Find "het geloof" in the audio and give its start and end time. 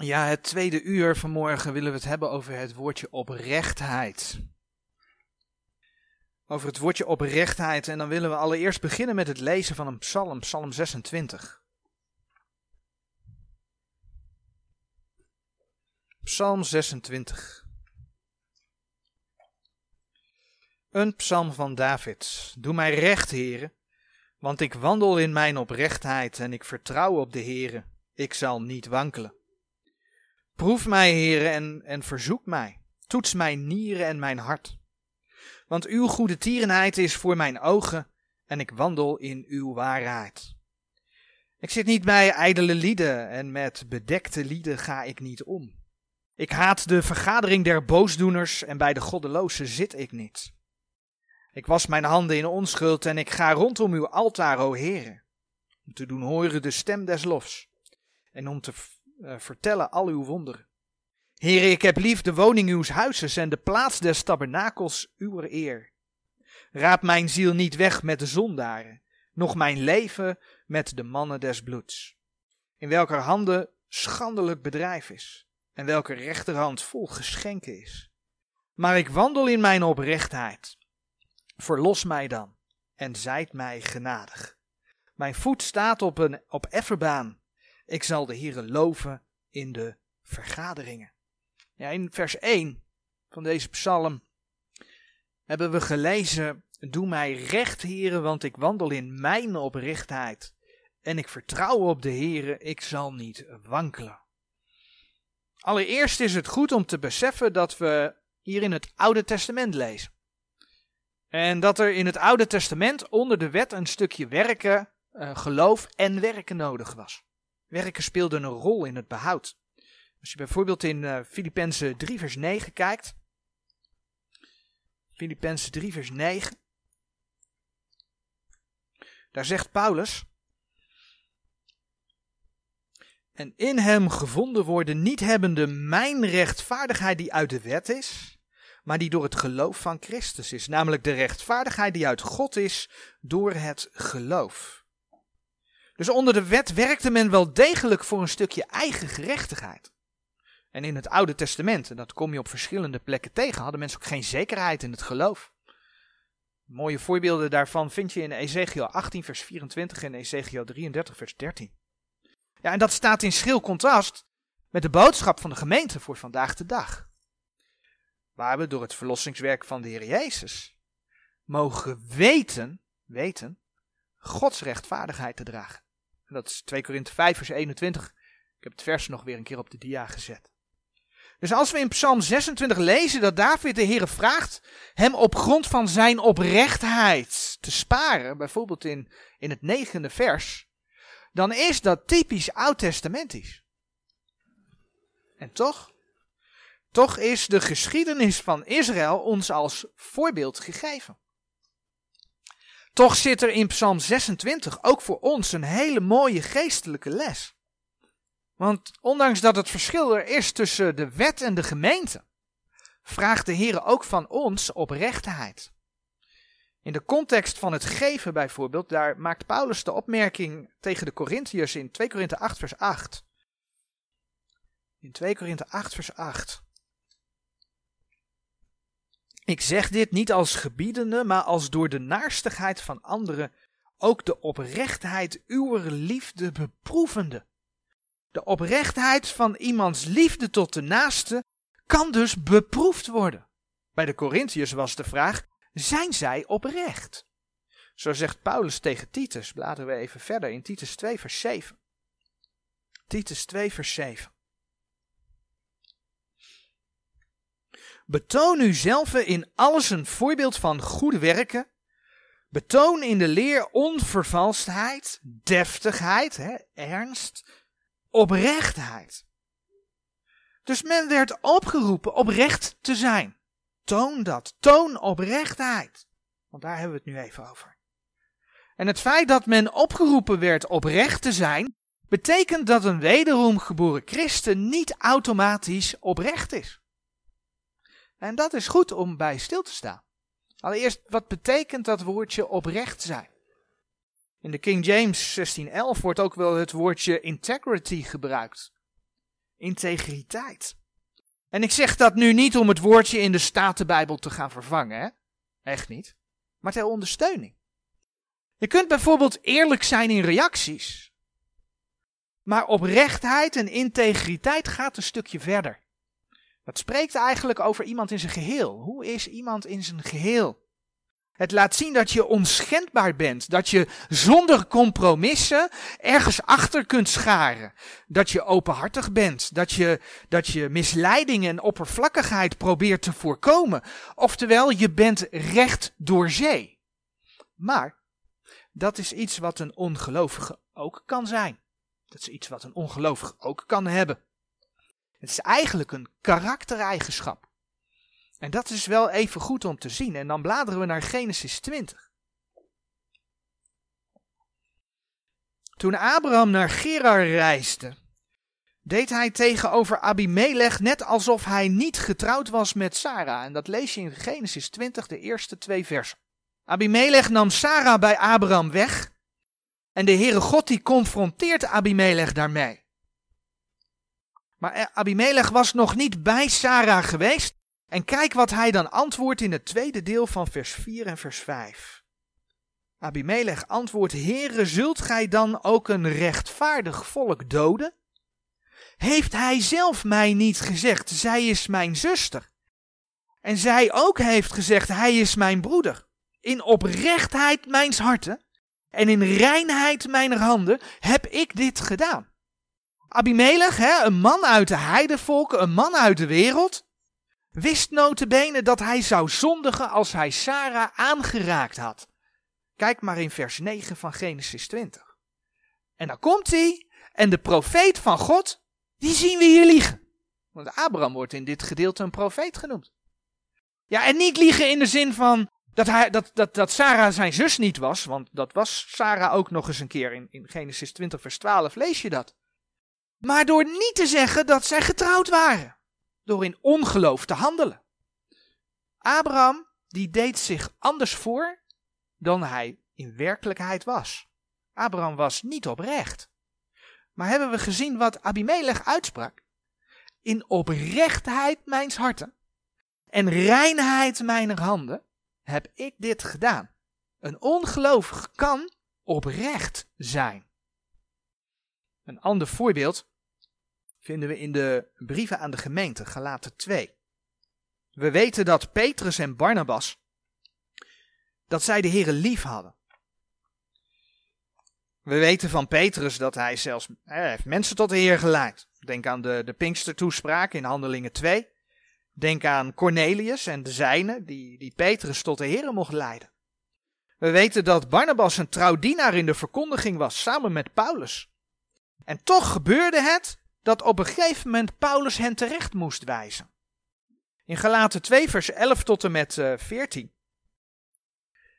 139.22-139.80, 143.52-144.84, 154.90-155.52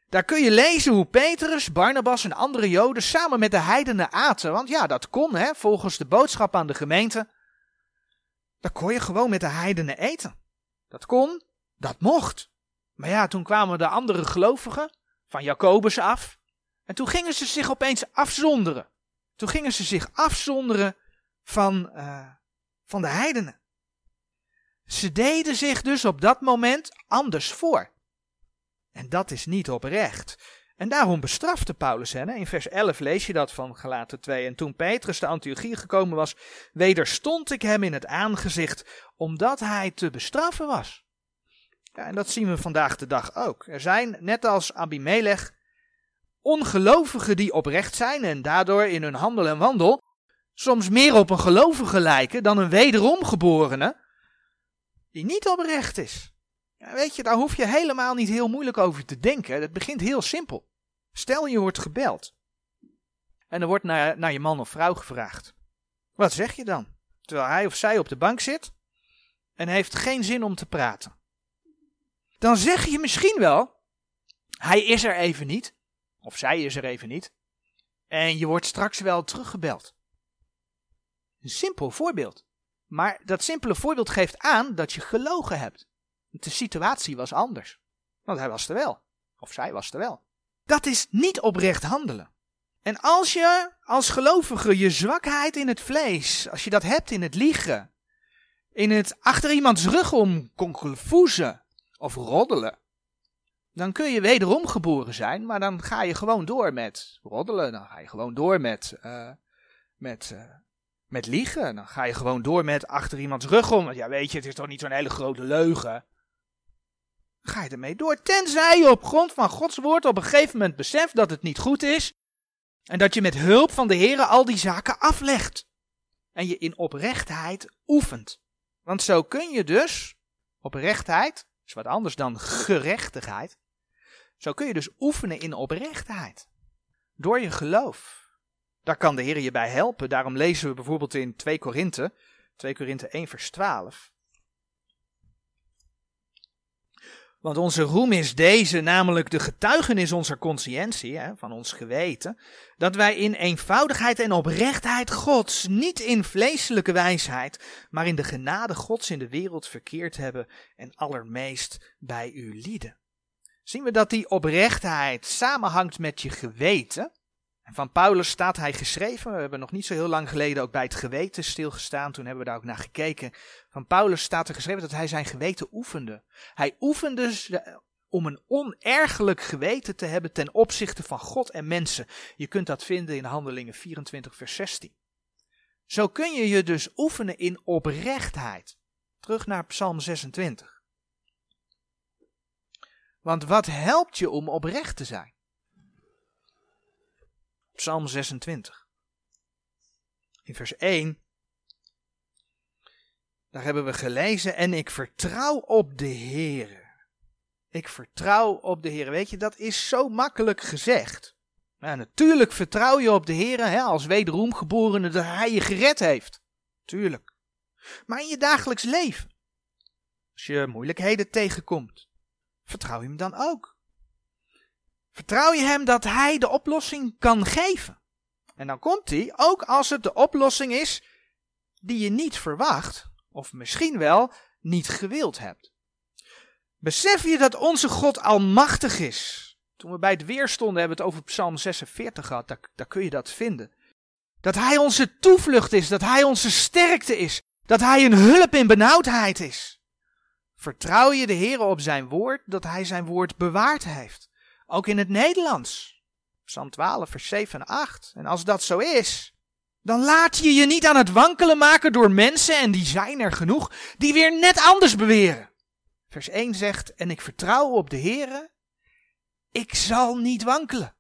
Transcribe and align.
Daar 0.10 0.24
kun 0.24 0.44
je 0.44 0.52
lezen 0.52 0.94
hoe 0.94 1.06
Petrus, 1.06 1.72
Barnabas 1.72 2.24
en 2.24 2.34
andere 2.34 2.70
Joden 2.70 3.04
samen 3.04 3.40
met 3.40 3.52
de 3.52 3.58
heidenen 3.60 4.12
aten. 4.12 4.52
Want 4.52 4.70
ja, 4.70 4.88
dat 4.88 5.10
kon, 5.10 5.36
hè, 5.36 5.56
volgens 5.56 5.98
de 5.98 6.06
boodschap 6.06 6.56
aan 6.56 6.68
de 6.68 6.74
gemeente. 6.74 7.30
Dan 8.60 8.72
kon 8.72 8.94
je 8.94 9.00
gewoon 9.00 9.30
met 9.30 9.40
de 9.40 9.48
heidenen 9.48 9.98
eten. 9.98 10.36
Dat 10.88 11.06
kon, 11.06 11.42
dat 11.78 12.02
mocht. 12.02 12.52
Maar 12.96 13.10
ja, 13.10 13.28
toen 13.28 13.44
kwamen 13.44 13.78
de 13.78 13.88
andere 13.88 14.26
gelovigen 14.26 14.92
van 15.28 15.44
Jacobus 15.44 16.00
af. 16.00 16.38
En 16.86 16.96
toen 16.96 17.08
gingen 17.08 17.34
ze 17.34 17.46
zich 17.46 17.70
opeens 17.70 18.04
afzonderen. 18.12 18.90
Toen 19.40 19.50
gingen 19.50 19.74
ze 19.74 19.84
zich 19.84 20.10
afzonderen 20.14 20.96
van, 21.44 21.92
uh, 21.96 22.30
van 22.86 23.02
de 23.02 23.08
heidenen. 23.08 23.60
Ze 24.86 25.12
deden 25.12 25.56
zich 25.56 25.82
dus 25.82 26.06
op 26.06 26.22
dat 26.22 26.42
moment 26.42 26.92
anders 27.08 27.52
voor. 27.52 27.92
En 28.92 29.10
dat 29.10 29.32
is 29.32 29.46
niet 29.46 29.70
oprecht. 29.70 30.38
En 30.76 30.90
daarom 30.90 31.20
bestrafte 31.20 31.74
Paulus 31.74 32.14
hen. 32.14 32.30
In 32.30 32.48
vers 32.48 32.68
11 32.68 33.00
lees 33.00 33.26
je 33.26 33.34
dat 33.34 33.52
van 33.52 33.76
Galaten 33.76 34.20
2. 34.20 34.46
En 34.46 34.56
toen 34.56 34.76
Petrus 34.76 35.20
de 35.20 35.28
Antiochie 35.28 35.76
gekomen 35.76 36.16
was, 36.16 36.36
wederstond 36.74 37.52
ik 37.52 37.62
hem 37.62 37.84
in 37.84 37.94
het 37.94 38.06
aangezicht, 38.06 39.10
omdat 39.16 39.60
hij 39.60 39.92
te 39.92 40.10
bestraffen 40.10 40.68
was. 40.68 41.06
Ja, 41.94 42.06
en 42.06 42.16
dat 42.16 42.30
zien 42.30 42.50
we 42.50 42.58
vandaag 42.58 42.96
de 42.96 43.08
dag 43.08 43.36
ook. 43.36 43.68
Er 43.68 43.80
zijn, 43.80 44.18
net 44.20 44.46
als 44.46 44.74
Abimelech, 44.74 45.58
ongelovigen 46.42 47.36
die 47.36 47.54
oprecht 47.54 47.96
zijn 47.96 48.24
en 48.24 48.42
daardoor 48.42 48.84
in 48.84 49.04
hun 49.04 49.14
handel 49.14 49.48
en 49.48 49.58
wandel 49.58 50.04
soms 50.54 50.90
meer 50.90 51.16
op 51.16 51.30
een 51.30 51.40
gelovige 51.40 52.00
lijken 52.00 52.44
dan 52.44 52.58
een 52.58 52.70
wederom 52.70 53.26
geborene 53.26 54.08
die 55.12 55.26
niet 55.26 55.48
oprecht 55.48 55.98
is. 55.98 56.34
Ja, 56.78 56.94
weet 56.94 57.16
je, 57.16 57.24
daar 57.24 57.36
hoef 57.36 57.56
je 57.56 57.68
helemaal 57.68 58.14
niet 58.14 58.30
heel 58.30 58.48
moeilijk 58.48 58.78
over 58.78 59.06
te 59.06 59.20
denken. 59.20 59.62
Het 59.62 59.74
begint 59.74 60.02
heel 60.02 60.22
simpel. 60.22 60.70
Stel 61.12 61.46
je 61.46 61.60
wordt 61.60 61.80
gebeld 61.80 62.38
en 63.48 63.62
er 63.62 63.68
wordt 63.68 63.84
naar, 63.84 64.18
naar 64.18 64.32
je 64.32 64.40
man 64.40 64.60
of 64.60 64.70
vrouw 64.70 64.94
gevraagd. 64.94 65.54
Wat 66.14 66.34
zeg 66.34 66.56
je 66.56 66.66
dan? 66.66 66.88
Terwijl 67.22 67.48
hij 67.48 67.66
of 67.66 67.76
zij 67.76 67.98
op 67.98 68.10
de 68.10 68.18
bank 68.18 68.40
zit 68.40 68.72
en 69.56 69.68
heeft 69.68 69.96
geen 69.96 70.24
zin 70.24 70.44
om 70.44 70.56
te 70.56 70.66
praten. 70.66 71.18
Dan 72.38 72.58
zeg 72.58 72.86
je 72.86 73.00
misschien 73.00 73.36
wel, 73.40 73.84
hij 74.58 74.84
is 74.84 75.04
er 75.04 75.16
even 75.16 75.48
niet, 75.48 75.76
of 76.30 76.38
zij 76.38 76.64
is 76.64 76.76
er 76.76 76.86
even 76.86 77.08
niet, 77.08 77.32
en 78.08 78.38
je 78.38 78.46
wordt 78.46 78.66
straks 78.66 79.00
wel 79.00 79.24
teruggebeld. 79.24 79.94
Een 81.42 81.50
simpel 81.50 81.92
voorbeeld. 81.92 82.46
Maar 82.86 83.22
dat 83.26 83.44
simpele 83.44 83.76
voorbeeld 83.76 84.10
geeft 84.10 84.38
aan 84.38 84.76
dat 84.76 84.94
je 84.94 85.02
gelogen 85.02 85.60
hebt. 85.60 85.88
De 86.30 86.50
situatie 86.50 87.16
was 87.16 87.34
anders. 87.34 87.80
Want 88.24 88.40
hij 88.40 88.50
was 88.50 88.70
er 88.70 88.76
wel. 88.76 89.02
Of 89.40 89.54
zij 89.54 89.72
was 89.74 89.92
er 89.92 90.00
wel. 90.00 90.24
Dat 90.66 90.86
is 90.86 91.08
niet 91.10 91.40
oprecht 91.40 91.84
handelen. 91.84 92.32
En 92.82 93.00
als 93.00 93.34
je 93.34 93.72
als 93.82 94.10
gelovige 94.10 94.78
je 94.78 94.90
zwakheid 94.90 95.56
in 95.56 95.68
het 95.68 95.82
vlees, 95.82 96.50
als 96.50 96.64
je 96.64 96.70
dat 96.70 96.84
hebt 96.84 97.12
in 97.12 97.22
het 97.22 97.36
liegen, 97.36 97.92
in 98.72 98.92
het 98.92 99.16
achter 99.20 99.52
iemands 99.52 99.86
rug 99.86 100.14
om 100.14 100.52
konkelvoezen 100.56 101.64
of 101.98 102.16
roddelen, 102.16 102.79
dan 103.74 103.92
kun 103.92 104.12
je 104.12 104.22
wederom 104.22 104.68
geboren 104.68 105.14
zijn, 105.14 105.46
maar 105.46 105.60
dan 105.60 105.82
ga 105.82 106.04
je 106.04 106.16
gewoon 106.16 106.46
door 106.46 106.74
met 106.74 107.20
roddelen, 107.22 107.72
dan 107.72 107.86
ga 107.86 108.00
je 108.00 108.08
gewoon 108.08 108.34
door 108.34 108.62
met, 108.62 108.98
uh, 109.06 109.32
met, 109.96 110.32
uh, 110.34 110.44
met 111.08 111.28
liegen, 111.28 111.76
dan 111.76 111.88
ga 111.88 112.04
je 112.04 112.14
gewoon 112.14 112.42
door 112.42 112.66
met 112.66 112.88
achter 112.88 113.20
iemands 113.20 113.46
rug 113.46 113.72
om. 113.72 113.92
Ja, 113.92 114.10
weet 114.10 114.32
je, 114.32 114.38
het 114.38 114.48
is 114.48 114.56
toch 114.56 114.68
niet 114.68 114.80
zo'n 114.80 114.92
hele 114.92 115.10
grote 115.10 115.44
leugen. 115.44 116.06
Ga 117.42 117.64
je 117.64 117.70
ermee 117.70 117.96
door, 117.96 118.22
tenzij 118.22 118.78
je 118.78 118.90
op 118.90 119.04
grond 119.04 119.34
van 119.34 119.50
Gods 119.50 119.78
woord 119.78 120.06
op 120.06 120.18
een 120.18 120.24
gegeven 120.24 120.58
moment 120.58 120.76
beseft 120.76 121.16
dat 121.16 121.30
het 121.30 121.42
niet 121.42 121.58
goed 121.58 121.84
is 121.84 122.14
en 122.84 122.98
dat 122.98 123.14
je 123.14 123.22
met 123.22 123.38
hulp 123.38 123.72
van 123.72 123.88
de 123.88 123.96
Heer 123.96 124.22
al 124.22 124.46
die 124.46 124.58
zaken 124.58 125.00
aflegt 125.00 125.68
en 126.32 126.48
je 126.48 126.58
in 126.58 126.78
oprechtheid 126.78 127.68
oefent. 127.88 128.42
Want 128.82 129.02
zo 129.02 129.24
kun 129.24 129.52
je 129.52 129.64
dus, 129.64 130.16
oprechtheid, 130.62 131.49
is 131.70 131.76
wat 131.76 131.86
anders 131.86 132.16
dan 132.16 132.40
gerechtigheid, 132.40 133.58
zo 134.38 134.54
kun 134.54 134.68
je 134.68 134.74
dus 134.74 134.90
oefenen 135.00 135.40
in 135.40 135.54
oprechtheid. 135.54 136.50
Door 137.16 137.40
je 137.40 137.52
geloof. 137.52 138.28
Daar 138.84 138.98
kan 138.98 139.16
de 139.16 139.22
Heer 139.22 139.40
je 139.40 139.52
bij 139.52 139.70
helpen. 139.70 140.10
Daarom 140.10 140.38
lezen 140.38 140.70
we 140.70 140.74
bijvoorbeeld 140.74 141.14
in 141.14 141.36
2 141.36 141.60
Korinthe, 141.60 142.14
2 142.56 142.76
Korinthe 142.76 143.08
1 143.08 143.28
vers 143.28 143.50
12. 143.50 144.12
Want 147.40 147.58
onze 147.58 147.82
roem 147.82 148.12
is 148.12 148.36
deze, 148.36 148.82
namelijk 148.82 149.30
de 149.30 149.40
getuigenis 149.40 150.12
onze 150.12 150.38
consciëntie, 150.38 151.18
hè, 151.18 151.36
van 151.36 151.52
ons 151.52 151.72
geweten, 151.72 152.40
dat 152.78 152.96
wij 152.96 153.16
in 153.16 153.34
eenvoudigheid 153.34 154.20
en 154.20 154.32
oprechtheid 154.32 155.12
Gods, 155.12 155.68
niet 155.68 156.00
in 156.00 156.24
vleeselijke 156.24 156.92
wijsheid, 156.92 157.88
maar 157.90 158.08
in 158.08 158.16
de 158.16 158.24
genade 158.24 158.76
Gods 158.76 159.10
in 159.10 159.20
de 159.20 159.30
wereld 159.30 159.68
verkeerd 159.68 160.18
hebben 160.18 160.48
en 160.76 160.96
allermeest 160.96 161.96
bij 161.98 162.32
uw 162.36 162.54
lieden. 162.54 162.98
Zien 163.64 163.84
we 163.84 163.92
dat 163.92 164.10
die 164.10 164.30
oprechtheid 164.30 165.26
samenhangt 165.26 166.00
met 166.00 166.22
je 166.22 166.30
geweten? 166.30 167.12
Van 167.72 167.92
Paulus 167.92 168.30
staat 168.30 168.58
hij 168.58 168.74
geschreven. 168.74 169.34
We 169.34 169.40
hebben 169.40 169.60
nog 169.60 169.72
niet 169.72 169.86
zo 169.86 169.94
heel 169.94 170.08
lang 170.08 170.30
geleden 170.30 170.64
ook 170.64 170.72
bij 170.72 170.84
het 170.84 170.96
geweten 170.96 171.44
stilgestaan. 171.44 172.12
Toen 172.12 172.26
hebben 172.26 172.44
we 172.44 172.50
daar 172.50 172.60
ook 172.60 172.66
naar 172.66 172.78
gekeken. 172.78 173.32
Van 173.70 173.88
Paulus 173.88 174.22
staat 174.22 174.50
er 174.50 174.56
geschreven 174.56 174.82
dat 174.82 174.92
hij 174.92 175.08
zijn 175.08 175.26
geweten 175.26 175.68
oefende. 175.72 176.24
Hij 176.54 176.76
oefende 176.80 177.32
om 178.10 178.26
een 178.26 178.42
onergelijk 178.48 179.42
geweten 179.42 179.96
te 179.96 180.06
hebben 180.06 180.34
ten 180.34 180.54
opzichte 180.54 181.04
van 181.04 181.20
God 181.20 181.50
en 181.50 181.68
mensen. 181.68 182.06
Je 182.36 182.48
kunt 182.48 182.68
dat 182.68 182.84
vinden 182.84 183.16
in 183.16 183.24
Handelingen 183.24 183.74
24, 183.74 184.36
vers 184.36 184.56
16. 184.56 184.94
Zo 185.86 186.08
kun 186.08 186.34
je 186.34 186.48
je 186.48 186.64
dus 186.64 186.90
oefenen 186.96 187.38
in 187.38 187.62
oprechtheid. 187.64 188.78
Terug 189.20 189.46
naar 189.46 189.66
Psalm 189.66 190.00
26. 190.00 190.82
Want 193.22 193.44
wat 193.44 193.66
helpt 193.66 194.18
je 194.18 194.30
om 194.30 194.50
oprecht 194.50 194.96
te 194.96 195.06
zijn? 195.06 195.34
Psalm 197.80 198.08
26. 198.08 198.88
In 200.44 200.56
vers 200.56 200.76
1. 200.76 201.20
Daar 203.50 203.64
hebben 203.64 203.86
we 203.86 203.94
gelezen. 203.94 204.56
En 204.56 204.74
ik 204.74 204.90
vertrouw 204.90 205.56
op 205.56 205.98
de 205.98 206.08
Heere. 206.08 206.84
Ik 207.70 207.88
vertrouw 207.88 208.52
op 208.52 208.84
de 208.84 208.90
Heer. 208.90 209.10
Weet 209.10 209.30
je, 209.30 209.38
dat 209.38 209.58
is 209.58 209.88
zo 209.88 210.10
makkelijk 210.10 210.62
gezegd. 210.62 211.36
Nou, 211.78 211.98
natuurlijk 211.98 212.52
vertrouw 212.52 213.00
je 213.00 213.12
op 213.12 213.26
de 213.26 213.34
Heer 213.34 213.66
hè, 213.68 213.82
als 213.82 214.06
wederom 214.06 214.54
geborene 214.54 215.10
dat 215.10 215.24
Hij 215.24 215.52
je 215.52 215.62
gered 215.62 216.00
heeft. 216.00 216.42
Tuurlijk. 216.86 217.34
Maar 218.06 218.20
in 218.20 218.28
je 218.28 218.38
dagelijks 218.38 218.84
leven, 218.84 219.32
als 220.34 220.46
je 220.46 220.68
moeilijkheden 220.68 221.30
tegenkomt, 221.30 222.10
vertrouw 222.64 223.02
je 223.02 223.08
hem 223.08 223.18
dan 223.18 223.34
ook. 223.34 223.79
Vertrouw 225.20 225.54
je 225.54 225.62
hem 225.62 225.86
dat 225.86 226.04
hij 226.04 226.38
de 226.38 226.50
oplossing 226.50 227.16
kan 227.18 227.46
geven. 227.46 228.00
En 228.56 228.68
dan 228.68 228.80
komt 228.80 229.10
hij, 229.10 229.34
ook 229.36 229.62
als 229.62 229.90
het 229.90 230.04
de 230.04 230.14
oplossing 230.14 230.74
is 230.74 231.04
die 231.82 232.00
je 232.00 232.10
niet 232.10 232.38
verwacht, 232.38 233.06
of 233.32 233.54
misschien 233.54 233.98
wel 233.98 234.32
niet 234.62 234.88
gewild 234.88 235.40
hebt. 235.40 235.74
Besef 236.78 237.24
je 237.24 237.38
dat 237.38 237.56
onze 237.56 237.90
God 237.90 238.20
almachtig 238.22 239.00
is? 239.00 239.48
Toen 239.78 239.92
we 239.92 240.00
bij 240.00 240.12
het 240.12 240.26
weer 240.26 240.48
stonden, 240.48 240.80
hebben 240.80 240.98
we 240.98 241.04
het 241.04 241.12
over 241.14 241.26
Psalm 241.26 241.58
46 241.58 242.28
gehad, 242.28 242.48
daar, 242.48 242.60
daar 242.76 242.88
kun 242.88 243.04
je 243.04 243.10
dat 243.10 243.30
vinden. 243.30 243.72
Dat 244.42 244.56
hij 244.56 244.78
onze 244.78 245.18
toevlucht 245.18 245.74
is, 245.74 245.88
dat 245.88 246.02
hij 246.02 246.24
onze 246.24 246.52
sterkte 246.52 247.18
is, 247.18 247.42
dat 247.66 247.80
hij 247.80 248.06
een 248.06 248.16
hulp 248.16 248.56
in 248.56 248.68
benauwdheid 248.68 249.40
is. 249.40 249.82
Vertrouw 250.56 251.12
je 251.12 251.28
de 251.28 251.34
Heer 251.34 251.60
op 251.60 251.80
zijn 251.82 252.10
woord, 252.10 252.42
dat 252.46 252.64
hij 252.64 252.86
zijn 252.86 253.06
woord 253.06 253.38
bewaard 253.38 253.84
heeft. 253.84 254.29
Ook 254.72 254.88
in 254.88 254.98
het 254.98 255.10
Nederlands. 255.10 256.02
Psalm 256.46 256.70
12, 256.70 257.10
vers 257.10 257.28
7 257.28 257.60
en 257.60 257.66
8. 257.66 258.12
En 258.16 258.26
als 258.26 258.44
dat 258.44 258.64
zo 258.64 258.78
is, 258.78 259.34
dan 259.82 260.04
laat 260.04 260.38
je 260.38 260.54
je 260.54 260.66
niet 260.66 260.86
aan 260.86 260.96
het 260.96 261.12
wankelen 261.12 261.58
maken 261.58 261.92
door 261.92 262.12
mensen, 262.12 262.58
en 262.60 262.72
die 262.72 262.86
zijn 262.86 263.20
er 263.20 263.32
genoeg, 263.32 263.72
die 263.98 264.14
weer 264.14 264.40
net 264.40 264.62
anders 264.62 264.96
beweren. 264.96 265.50
Vers 266.10 266.30
1 266.30 266.56
zegt, 266.56 266.94
en 266.94 267.12
ik 267.12 267.22
vertrouw 267.22 267.70
op 267.70 267.90
de 267.90 268.00
Heere, 268.00 268.52
ik 269.52 269.76
zal 269.76 270.16
niet 270.16 270.44
wankelen. 270.44 270.96